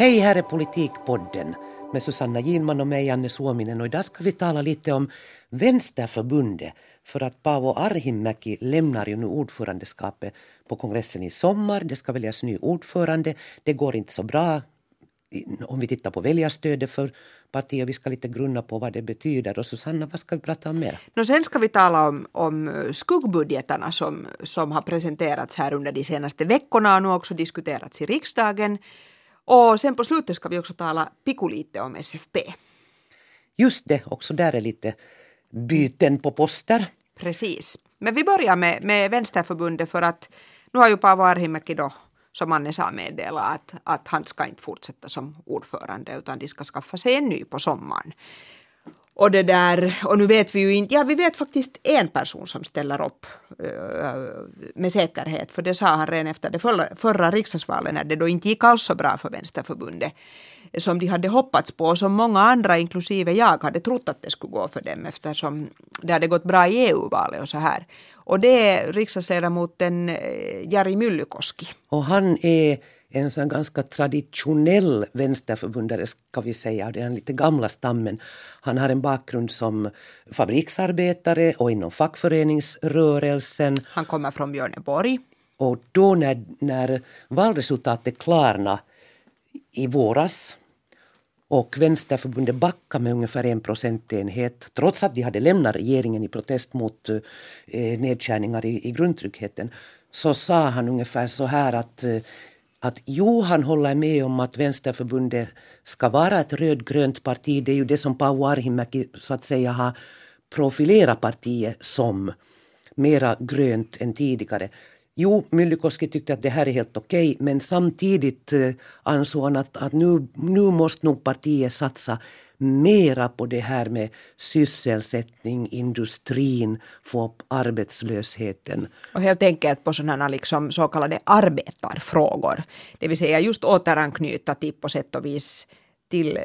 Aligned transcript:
Hej, 0.00 0.18
här 0.18 0.36
är 0.36 0.42
Politikpodden 0.42 1.54
med 1.92 2.02
Susanna 2.02 2.40
Ginman 2.40 2.80
och 2.80 2.86
mig, 2.86 3.10
Anne 3.10 3.28
Suominen. 3.28 3.80
Och 3.80 3.86
idag 3.86 4.04
ska 4.04 4.24
vi 4.24 4.32
tala 4.32 4.62
lite 4.62 4.92
om 4.92 5.10
Vänsterförbundet 5.50 6.72
för 7.04 7.22
att 7.22 7.42
Paavo 7.42 7.74
Arhimäki 7.76 8.56
lämnar 8.60 9.06
ju 9.06 9.16
nu 9.16 9.26
ordförandeskapet 9.26 10.34
på 10.68 10.76
kongressen 10.76 11.22
i 11.22 11.30
sommar. 11.30 11.80
Det 11.84 11.96
ska 11.96 12.12
väljas 12.12 12.42
ny 12.42 12.58
ordförande. 12.58 13.34
Det 13.62 13.72
går 13.72 13.96
inte 13.96 14.12
så 14.12 14.22
bra 14.22 14.62
om 15.66 15.80
vi 15.80 15.86
tittar 15.86 16.10
på 16.10 16.20
väljarstödet 16.20 16.90
för 16.90 17.12
partiet. 17.52 17.88
Vi 17.88 17.92
ska 17.92 18.10
lite 18.10 18.28
grunna 18.28 18.62
på 18.62 18.78
vad 18.78 18.92
det 18.92 19.02
betyder. 19.02 19.58
Och 19.58 19.66
Susanna, 19.66 20.06
vad 20.06 20.20
ska 20.20 20.36
vi 20.36 20.42
prata 20.42 20.70
om 20.70 20.78
mer? 20.78 20.98
No, 21.14 21.24
sen 21.24 21.44
ska 21.44 21.58
vi 21.58 21.68
tala 21.68 22.08
om, 22.08 22.26
om 22.32 22.88
skuggbudgetarna 22.92 23.92
som, 23.92 24.26
som 24.42 24.72
har 24.72 24.82
presenterats 24.82 25.56
här 25.56 25.72
under 25.72 25.92
de 25.92 26.04
senaste 26.04 26.44
veckorna 26.44 26.96
och 26.96 27.02
nu 27.02 27.08
också 27.08 27.34
diskuterats 27.34 28.02
i 28.02 28.06
riksdagen. 28.06 28.78
Och 29.52 29.80
sen 29.80 29.94
på 29.94 30.04
slutet 30.04 30.36
ska 30.36 30.48
vi 30.48 30.58
också 30.58 30.74
tala 30.74 31.12
pikulite 31.24 31.80
om 31.80 31.96
SFP. 31.96 32.54
Just 33.56 33.88
det, 33.88 34.02
också 34.06 34.34
där 34.34 34.54
är 34.54 34.60
lite 34.60 34.94
byten 35.50 36.18
på 36.18 36.30
poster. 36.32 36.86
Precis. 37.16 37.78
Men 37.98 38.14
vi 38.14 38.24
börjar 38.24 38.56
med, 38.56 38.84
med 38.84 39.10
Vänsterförbundet 39.10 39.90
för 39.90 40.02
att 40.02 40.30
nu 40.72 40.80
har 40.80 40.88
ju 40.88 40.96
Paavo 40.96 41.22
Arhimäki 41.22 41.74
då 41.74 41.92
som 42.32 42.52
Anne 42.52 42.72
sa 42.72 42.90
meddela 42.90 43.40
att, 43.40 43.74
att 43.84 44.08
han 44.08 44.24
ska 44.24 44.46
inte 44.46 44.62
fortsätta 44.62 45.08
som 45.08 45.36
ordförande 45.46 46.16
utan 46.18 46.38
de 46.38 46.48
ska 46.48 46.64
skaffa 46.64 46.96
sig 46.96 47.14
en 47.14 47.24
ny 47.24 47.44
på 47.44 47.58
sommaren. 47.58 48.12
Och 49.14 49.30
det 49.30 49.42
där, 49.42 50.00
och 50.04 50.18
nu 50.18 50.26
vet 50.26 50.54
vi 50.54 50.60
ju 50.60 50.74
inte, 50.74 50.94
ja 50.94 51.02
vi 51.04 51.14
vet 51.14 51.36
faktiskt 51.36 51.78
en 51.82 52.08
person 52.08 52.46
som 52.46 52.64
ställer 52.64 53.02
upp 53.02 53.26
eh, 53.64 54.20
med 54.74 54.92
säkerhet, 54.92 55.52
för 55.52 55.62
det 55.62 55.74
sa 55.74 55.86
han 55.86 56.06
redan 56.06 56.26
efter 56.26 56.50
det 56.50 56.58
förra, 56.58 56.96
förra 56.96 57.30
riksdagsvalet 57.30 57.94
när 57.94 58.04
det 58.04 58.16
då 58.16 58.28
inte 58.28 58.48
gick 58.48 58.64
alls 58.64 58.82
så 58.82 58.94
bra 58.94 59.18
för 59.18 59.30
Vänsterförbundet 59.30 60.12
som 60.78 60.98
de 60.98 61.06
hade 61.06 61.28
hoppats 61.28 61.72
på 61.72 61.84
och 61.84 61.98
som 61.98 62.12
många 62.12 62.40
andra, 62.40 62.78
inklusive 62.78 63.32
jag, 63.32 63.62
hade 63.62 63.80
trott 63.80 64.08
att 64.08 64.22
det 64.22 64.30
skulle 64.30 64.50
gå 64.50 64.68
för 64.68 64.80
dem 64.80 65.06
eftersom 65.06 65.68
det 66.02 66.12
hade 66.12 66.26
gått 66.26 66.44
bra 66.44 66.68
i 66.68 66.88
EU-valet 66.88 67.40
och 67.40 67.48
så 67.48 67.58
här. 67.58 67.86
Och 68.14 68.40
det 68.40 68.68
är 68.68 68.92
riksdagsledamoten 68.92 70.08
eh, 70.08 70.72
Jari 70.72 70.96
Myllykoski. 70.96 71.66
Och 71.88 72.04
han 72.04 72.38
är 72.42 72.78
en 73.10 73.30
sån 73.30 73.48
ganska 73.48 73.82
traditionell 73.82 75.06
vänsterförbundare 75.12 76.06
ska 76.06 76.40
vi 76.40 76.54
säga, 76.54 76.90
den 76.90 77.14
lite 77.14 77.32
gamla 77.32 77.68
stammen. 77.68 78.20
Han 78.60 78.78
har 78.78 78.88
en 78.88 79.00
bakgrund 79.00 79.50
som 79.50 79.90
fabriksarbetare 80.32 81.54
och 81.56 81.70
inom 81.70 81.90
fackföreningsrörelsen. 81.90 83.76
Han 83.84 84.04
kommer 84.04 84.30
från 84.30 84.52
Björneborg. 84.52 85.18
Och 85.56 85.78
då 85.92 86.14
när, 86.14 86.44
när 86.58 87.02
valresultatet 87.28 88.18
klarnade 88.18 88.80
i 89.72 89.86
våras 89.86 90.56
och 91.48 91.78
Vänsterförbundet 91.78 92.54
backade 92.54 93.04
med 93.04 93.12
ungefär 93.12 93.44
en 93.44 93.60
procentenhet 93.60 94.70
trots 94.74 95.02
att 95.02 95.14
de 95.14 95.22
hade 95.22 95.40
lämnat 95.40 95.76
regeringen 95.76 96.24
i 96.24 96.28
protest 96.28 96.74
mot 96.74 97.08
eh, 97.66 98.00
nedskärningar 98.00 98.66
i, 98.66 98.88
i 98.88 98.92
grundtryggheten 98.92 99.70
så 100.10 100.34
sa 100.34 100.68
han 100.68 100.88
ungefär 100.88 101.26
så 101.26 101.46
här 101.46 101.72
att 101.72 102.04
eh, 102.04 102.16
att 102.80 103.02
jo, 103.04 103.40
han 103.40 103.62
håller 103.62 103.94
med 103.94 104.24
om 104.24 104.40
att 104.40 104.58
Vänsterförbundet 104.58 105.48
ska 105.84 106.08
vara 106.08 106.40
ett 106.40 106.52
rödgrönt 106.52 107.22
parti. 107.22 107.64
Det 107.64 107.72
är 107.72 107.76
ju 107.76 107.84
det 107.84 107.96
som 107.96 108.18
Paavo 108.18 108.46
Arhimäki 108.46 109.08
så 109.14 109.34
att 109.34 109.44
säga 109.44 109.72
har 109.72 109.92
profilerat 110.54 111.20
partiet 111.20 111.76
som. 111.80 112.32
Mera 112.94 113.36
grönt 113.40 113.96
än 114.00 114.14
tidigare. 114.14 114.68
Jo, 115.20 115.44
Myllykoski 115.50 116.08
tyckte 116.08 116.34
att 116.34 116.42
det 116.42 116.48
här 116.48 116.68
är 116.68 116.72
helt 116.72 116.96
okej 116.96 117.30
okay, 117.30 117.44
men 117.44 117.60
samtidigt 117.60 118.52
eh, 118.52 118.70
ansåg 119.02 119.44
han 119.44 119.56
att, 119.56 119.76
att 119.76 119.92
nu, 119.92 120.28
nu 120.34 120.60
måste 120.60 121.06
nog 121.06 121.24
partiet 121.24 121.72
satsa 121.72 122.18
mera 122.58 123.28
på 123.28 123.46
det 123.46 123.60
här 123.60 123.86
med 123.86 124.08
sysselsättning, 124.36 125.68
industrin, 125.70 126.78
få 127.02 127.24
upp 127.24 127.42
arbetslösheten. 127.48 128.88
Och 129.14 129.20
helt 129.20 129.42
enkelt 129.42 129.84
på 129.84 129.92
sådana 129.92 130.28
liksom 130.28 130.72
så 130.72 130.88
kallade 130.88 131.18
arbetarfrågor. 131.24 132.62
Det 132.98 133.08
vill 133.08 133.18
säga 133.18 133.40
just 133.40 133.64
återanknyta 133.64 134.54
till 134.54 134.72
på 134.72 134.88
sätt 134.88 135.14
och 135.14 135.24
vis 135.24 135.66
till 136.10 136.36
eh, 136.36 136.42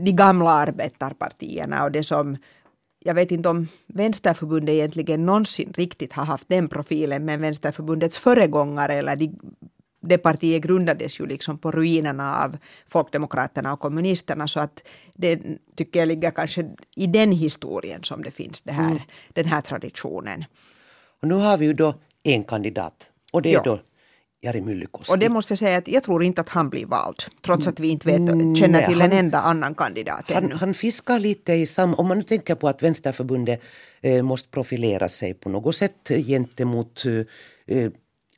de 0.00 0.12
gamla 0.12 0.50
arbetarpartierna 0.50 1.84
och 1.84 1.92
det 1.92 2.04
som 2.04 2.36
jag 3.08 3.14
vet 3.14 3.30
inte 3.30 3.48
om 3.48 3.68
Vänsterförbundet 3.86 4.72
egentligen 4.72 5.26
någonsin 5.26 5.72
riktigt 5.76 6.12
har 6.12 6.24
haft 6.24 6.48
den 6.48 6.68
profilen, 6.68 7.24
men 7.24 7.40
Vänsterförbundets 7.40 8.18
föregångare 8.18 8.94
eller 8.94 9.16
de, 9.16 9.30
det 10.00 10.18
partiet 10.18 10.62
grundades 10.62 11.20
ju 11.20 11.26
liksom 11.26 11.58
på 11.58 11.70
ruinerna 11.70 12.44
av 12.44 12.56
Folkdemokraterna 12.86 13.72
och 13.72 13.80
kommunisterna 13.80 14.48
så 14.48 14.60
att 14.60 14.88
det 15.14 15.40
tycker 15.76 15.98
jag 15.98 16.08
ligger 16.08 16.30
kanske 16.30 16.70
i 16.96 17.06
den 17.06 17.32
historien 17.32 18.04
som 18.04 18.22
det 18.22 18.30
finns 18.30 18.60
det 18.60 18.72
här, 18.72 18.90
mm. 18.90 19.02
den 19.32 19.44
här 19.44 19.60
traditionen. 19.60 20.44
Och 21.22 21.28
nu 21.28 21.34
har 21.34 21.58
vi 21.58 21.66
ju 21.66 21.72
då 21.72 21.94
en 22.22 22.44
kandidat 22.44 23.10
och 23.32 23.42
det 23.42 23.48
är 23.48 23.54
ja. 23.54 23.62
då 23.64 23.78
Jari 24.40 24.60
Myllykoski. 24.60 25.12
Och 25.12 25.18
det 25.18 25.28
måste 25.28 25.52
jag 25.52 25.58
säga 25.58 25.78
att 25.78 25.88
jag 25.88 26.02
tror 26.02 26.24
inte 26.24 26.40
att 26.40 26.48
han 26.48 26.68
blir 26.68 26.86
vald. 26.86 27.24
Trots 27.44 27.66
att 27.66 27.80
vi 27.80 27.88
inte 27.88 28.06
vet, 28.06 28.18
mm, 28.18 28.56
känner 28.56 28.86
till 28.86 29.00
han, 29.00 29.12
en 29.12 29.18
enda 29.18 29.38
annan 29.38 29.74
kandidat 29.74 30.30
han, 30.30 30.52
han 30.52 30.74
fiskar 30.74 31.18
lite 31.18 31.52
i 31.52 31.66
samma... 31.66 31.96
Om 31.96 32.08
man 32.08 32.18
nu 32.18 32.24
tänker 32.24 32.54
på 32.54 32.68
att 32.68 32.82
Vänsterförbundet 32.82 33.60
eh, 34.00 34.22
måste 34.22 34.48
profilera 34.48 35.08
sig 35.08 35.34
på 35.34 35.48
något 35.48 35.76
sätt 35.76 36.08
gentemot 36.26 37.04
eh, 37.66 37.90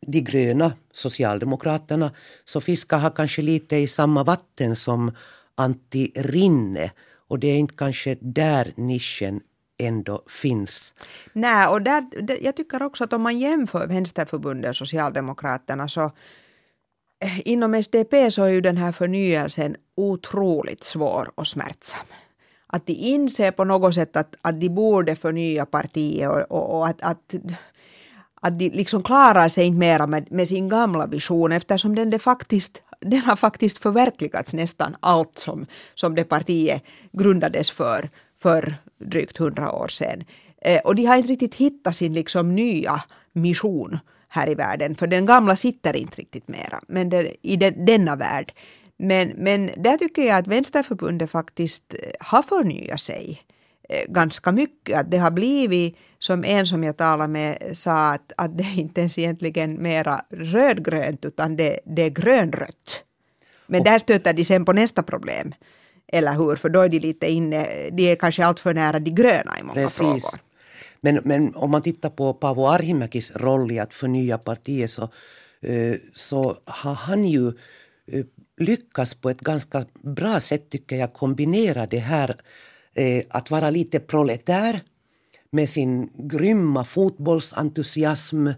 de 0.07 0.21
gröna, 0.21 0.73
Socialdemokraterna, 0.93 2.13
så 2.45 2.61
fiskar 2.61 2.99
han 2.99 3.11
kanske 3.11 3.43
lite 3.43 3.77
i 3.77 3.87
samma 3.87 4.25
vatten 4.25 4.77
som 4.77 5.13
Antti 5.55 6.13
Rinne. 6.15 6.91
Och 7.29 7.39
det 7.39 7.49
är 7.49 7.59
inte 7.59 7.75
kanske 7.75 8.17
där 8.21 8.73
nischen 8.77 9.41
ändå 9.87 10.23
finns. 10.27 10.95
Nej, 11.33 11.67
och 11.67 11.83
där, 11.83 12.05
jag 12.41 12.57
tycker 12.57 12.83
också 12.83 13.05
att 13.05 13.13
om 13.13 13.23
man 13.23 13.39
jämför 13.39 13.87
Vänsterförbundet 13.87 14.71
och 14.71 14.77
Socialdemokraterna 14.77 15.89
så 15.89 16.05
eh, 17.25 17.49
inom 17.49 17.75
SDP 17.75 18.31
så 18.31 18.45
är 18.45 18.49
ju 18.49 18.61
den 18.61 18.77
här 18.77 18.93
förnyelsen 18.93 19.77
otroligt 19.97 20.85
svår 20.85 21.31
och 21.35 21.47
smärtsam. 21.47 22.07
Att 22.67 22.87
de 22.87 22.93
inser 22.93 23.51
på 23.51 23.65
något 23.65 23.95
sätt 23.95 24.17
att, 24.17 24.35
att 24.43 24.61
de 24.61 24.69
borde 24.69 25.17
förnya 25.17 25.67
partiet 25.67 26.31
och, 26.31 26.53
och, 26.53 26.79
och 26.79 26.87
att, 26.87 27.03
att 27.03 27.35
att 28.41 28.59
de 28.59 28.69
liksom 28.69 29.03
klarar 29.03 29.49
sig 29.49 29.67
inte 29.67 29.79
mera 29.79 30.07
med, 30.07 30.33
med 30.33 30.49
sin 30.49 30.69
gamla 30.69 31.07
vision 31.07 31.53
eftersom 31.53 31.95
den, 31.95 32.11
det 32.11 32.19
faktiskt, 32.19 32.83
den 33.01 33.21
har 33.21 33.37
faktiskt 33.37 33.79
förverkligats 33.79 34.55
nästan 34.55 34.97
allt 35.01 35.39
som, 35.39 35.67
som 35.95 36.15
det 36.15 36.25
partiet 36.25 36.83
grundades 37.13 37.71
för 37.71 38.11
för 38.43 38.77
drygt 38.99 39.39
hundra 39.39 39.73
år 39.73 39.89
sedan. 39.89 40.25
Eh, 40.63 40.81
och 40.81 40.95
de 40.95 41.05
har 41.05 41.17
inte 41.17 41.29
riktigt 41.29 41.55
hittat 41.55 41.97
sin 41.97 42.13
liksom 42.13 42.55
nya 42.55 43.03
mission 43.33 43.99
här 44.29 44.49
i 44.49 44.55
världen, 44.55 44.95
för 44.95 45.07
den 45.07 45.27
gamla 45.27 45.57
sitter 45.57 45.97
inte 45.97 46.21
riktigt 46.21 46.49
mera 46.49 46.81
men 46.89 47.09
det, 47.09 47.35
i 47.43 47.57
den, 47.57 47.85
denna 47.87 48.17
värld. 48.17 48.53
Men, 48.97 49.29
men 49.29 49.71
där 49.77 49.99
tycker 49.99 50.23
jag 50.23 50.39
att 50.39 50.47
Vänsterförbundet 50.47 51.31
faktiskt 51.31 51.95
eh, 51.95 51.99
har 52.21 52.43
förnyat 52.43 53.01
sig 53.01 53.43
eh, 53.89 54.13
ganska 54.13 54.53
mycket. 54.53 54.99
Att 54.99 55.11
det 55.11 55.19
har 55.19 55.31
blivit, 55.31 55.97
som 56.19 56.45
en 56.45 56.67
som 56.67 56.85
jag 56.85 56.97
talade 56.97 57.33
med 57.33 57.71
sa, 57.73 58.11
att, 58.11 58.33
att 58.37 58.59
det 58.59 58.65
inte 58.77 59.01
ens 59.01 59.19
egentligen 59.19 59.83
mera 59.83 60.25
rödgrönt 60.31 61.25
utan 61.25 61.57
det, 61.57 61.81
det 61.85 62.03
är 62.03 62.11
grönrött. 62.11 63.05
Men 63.67 63.83
där 63.83 63.99
stöter 63.99 64.33
de 64.33 64.45
sen 64.45 64.65
på 64.65 64.73
nästa 64.73 65.03
problem. 65.03 65.55
Eller 66.13 66.33
hur? 66.33 66.57
För 66.57 66.69
då 66.69 66.81
är 66.81 66.89
de 66.89 66.99
lite 66.99 67.31
inne, 67.31 67.91
de 67.93 68.13
är 68.13 68.17
kanske 68.17 68.45
allt 68.45 68.61
för 68.61 68.75
nära 68.75 68.99
de 68.99 69.11
gröna 69.11 69.59
i 69.61 69.63
många 69.63 69.75
Precis. 69.75 69.99
frågor. 69.99 70.41
Men, 71.01 71.21
men 71.25 71.55
om 71.55 71.71
man 71.71 71.83
tittar 71.83 72.11
på 72.11 72.35
Paavo 72.35 72.67
Arhimäkis 72.67 73.37
roll 73.37 73.71
i 73.71 73.79
att 73.79 73.95
förnya 73.95 74.39
partiet 74.39 74.91
så, 74.91 75.03
eh, 75.63 75.95
så 76.15 76.57
har 76.65 76.95
han 76.95 77.25
ju 77.25 77.49
eh, 78.13 78.25
lyckats 78.57 79.15
på 79.15 79.31
ett 79.31 79.41
ganska 79.41 79.85
bra 80.03 80.41
sätt 80.41 80.71
tycker 80.71 80.97
jag 80.97 81.13
kombinera 81.13 81.87
det 81.87 81.99
här 81.99 82.37
eh, 82.95 83.23
att 83.31 83.51
vara 83.51 83.71
lite 83.71 84.01
proletär 84.01 84.81
med 85.51 85.69
sin 85.69 86.11
grymma 86.15 86.85
fotbollsentusiasm 86.85 88.49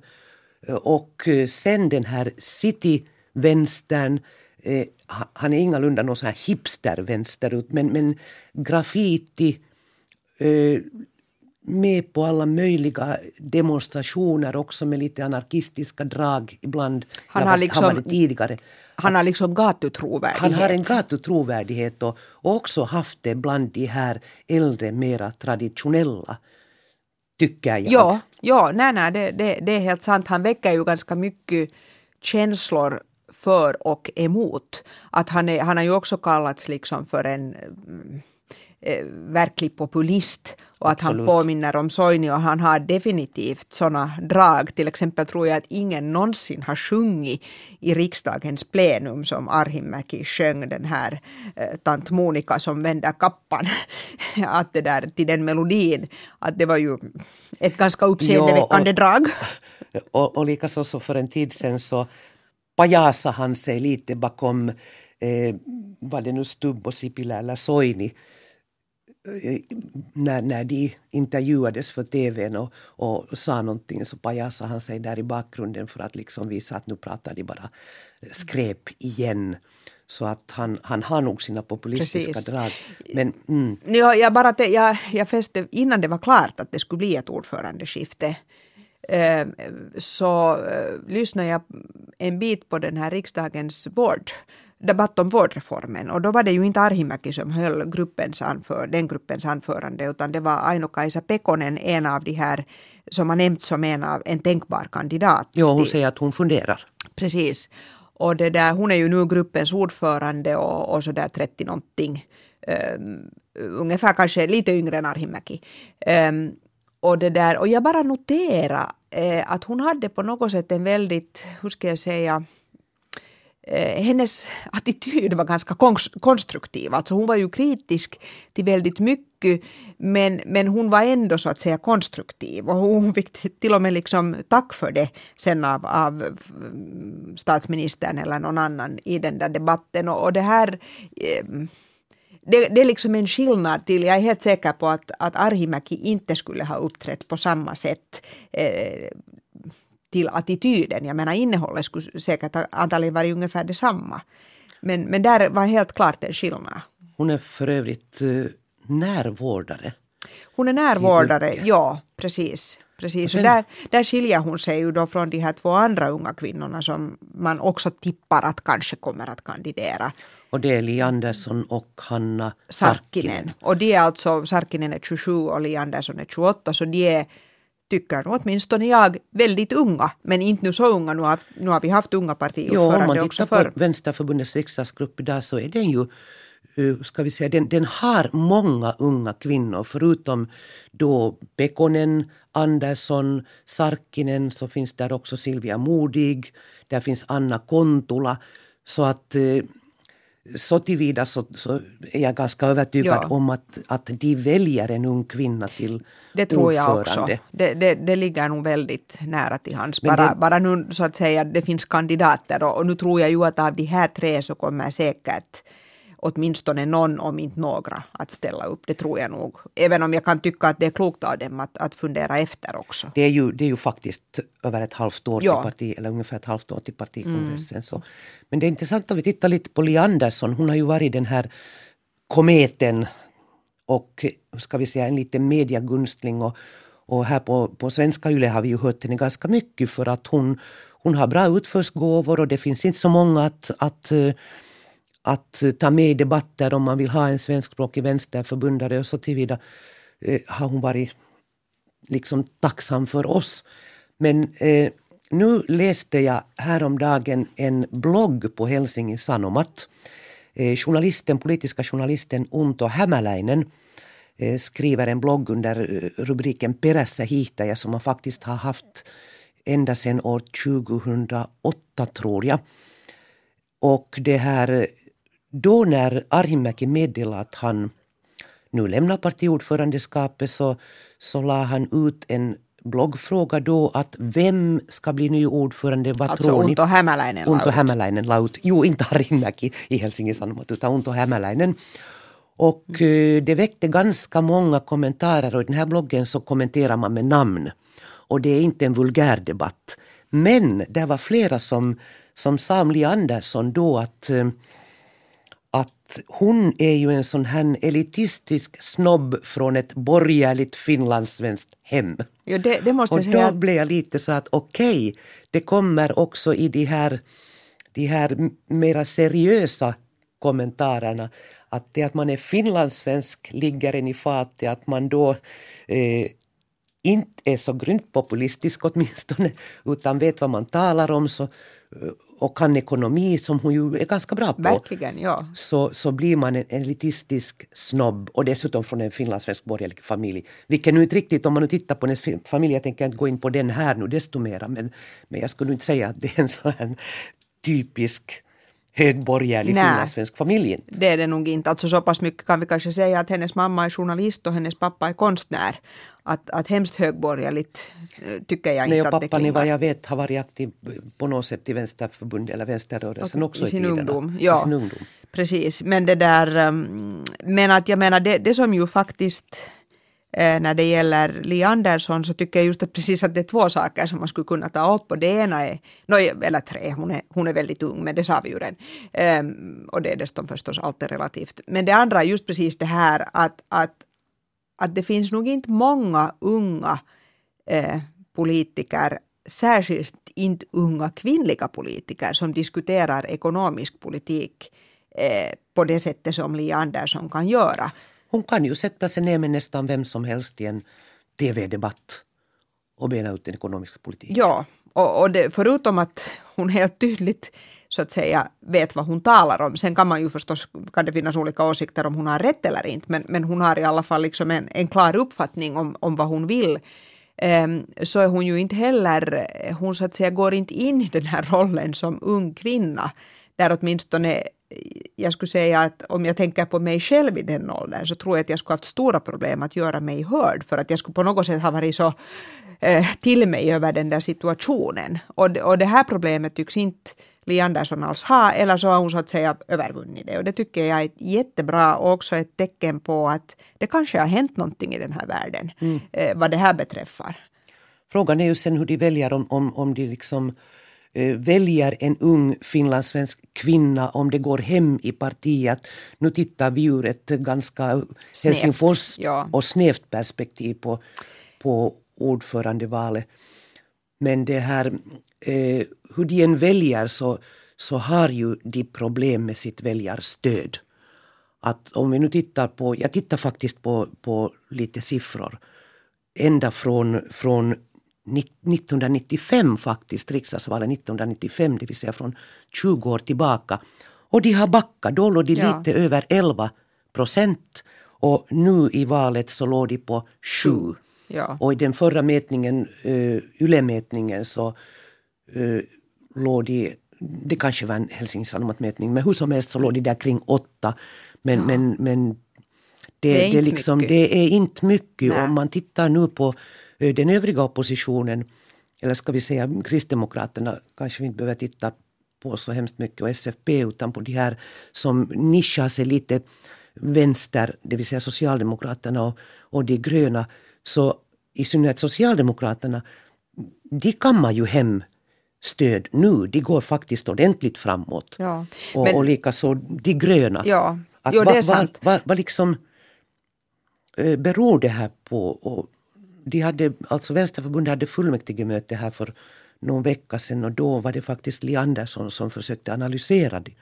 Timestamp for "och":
0.82-1.29, 22.03-22.19, 22.20-22.56, 33.87-34.11, 40.82-40.90, 42.31-42.40, 60.11-60.37, 60.37-60.46, 66.87-66.95, 72.57-72.73, 72.77-73.39, 96.10-96.22, 108.14-108.37, 110.56-110.94, 110.94-111.04, 117.02-117.19, 117.58-117.69, 132.69-132.76, 133.75-133.82, 140.08-140.22, 140.22-140.32, 170.52-170.60, 171.69-171.88, 173.60-173.76, 175.32-175.60, 212.62-212.77, 212.77-212.87, 233.87-234.27, 236.43-236.57, 237.07-237.25, 242.41-242.49, 248.99-249.07, 273.81-274.19, 292.56-292.85, 295.54-295.62, 298.04-298.40, 313.14-313.25, 332.38-332.56, 338.34-338.44, 354.46-354.52, 375.11-375.19, 379.93-380.03, 402.97-403.09, 404.93-405.21, 405.21-405.31, 435.26-435.56, 435.56-435.78, 440.38-440.44, 441.97-442.12, 459.52-459.64, 484.31-484.43, 488.05-488.47, 491.61-491.73, 513.21-513.30, 519.23-519.38, 519.61-519.85, 528.94-529.04, 529.14-529.25, 535.49-535.87, 540.64-540.72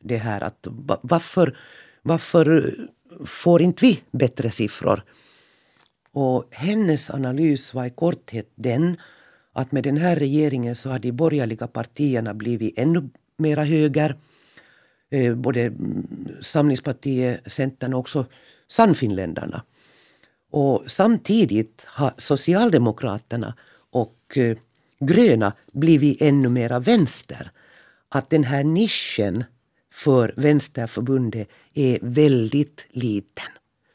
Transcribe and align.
det 0.00 0.16
här. 0.16 0.40
Att, 0.40 0.66
varför, 1.02 1.56
varför 2.02 2.56
eh, 2.56 3.26
får 3.26 3.62
inte 3.62 3.86
vi 3.86 4.02
bättre 4.10 4.50
siffror? 4.50 5.02
Och 6.12 6.44
hennes 6.50 7.10
analys 7.10 7.74
var 7.74 7.84
i 7.84 7.90
korthet 7.90 8.52
den 8.54 8.96
att 9.52 9.72
med 9.72 9.84
den 9.84 9.96
här 9.96 10.16
regeringen 10.16 10.74
så 10.74 10.90
har 10.90 10.98
de 10.98 11.12
borgerliga 11.12 11.66
partierna 11.66 12.34
blivit 12.34 12.78
ännu 12.78 13.08
mera 13.36 13.64
höger. 13.64 14.16
Eh, 15.10 15.34
både 15.34 15.60
mm, 15.60 16.06
Samlingspartiet, 16.42 17.52
Centern 17.52 17.94
och 17.94 18.00
också 18.00 18.26
Sannfinländarna. 18.68 19.62
Och 20.56 20.82
samtidigt 20.86 21.86
har 21.86 22.14
Socialdemokraterna 22.18 23.54
och 23.90 24.18
eh, 24.36 24.56
gröna 25.00 25.52
blivit 25.72 26.22
ännu 26.22 26.48
mera 26.48 26.78
vänster. 26.78 27.50
Att 28.08 28.30
den 28.30 28.44
här 28.44 28.64
nischen 28.64 29.44
för 29.92 30.34
Vänsterförbundet 30.36 31.48
är 31.74 31.98
väldigt 32.02 32.86
liten. 32.90 33.44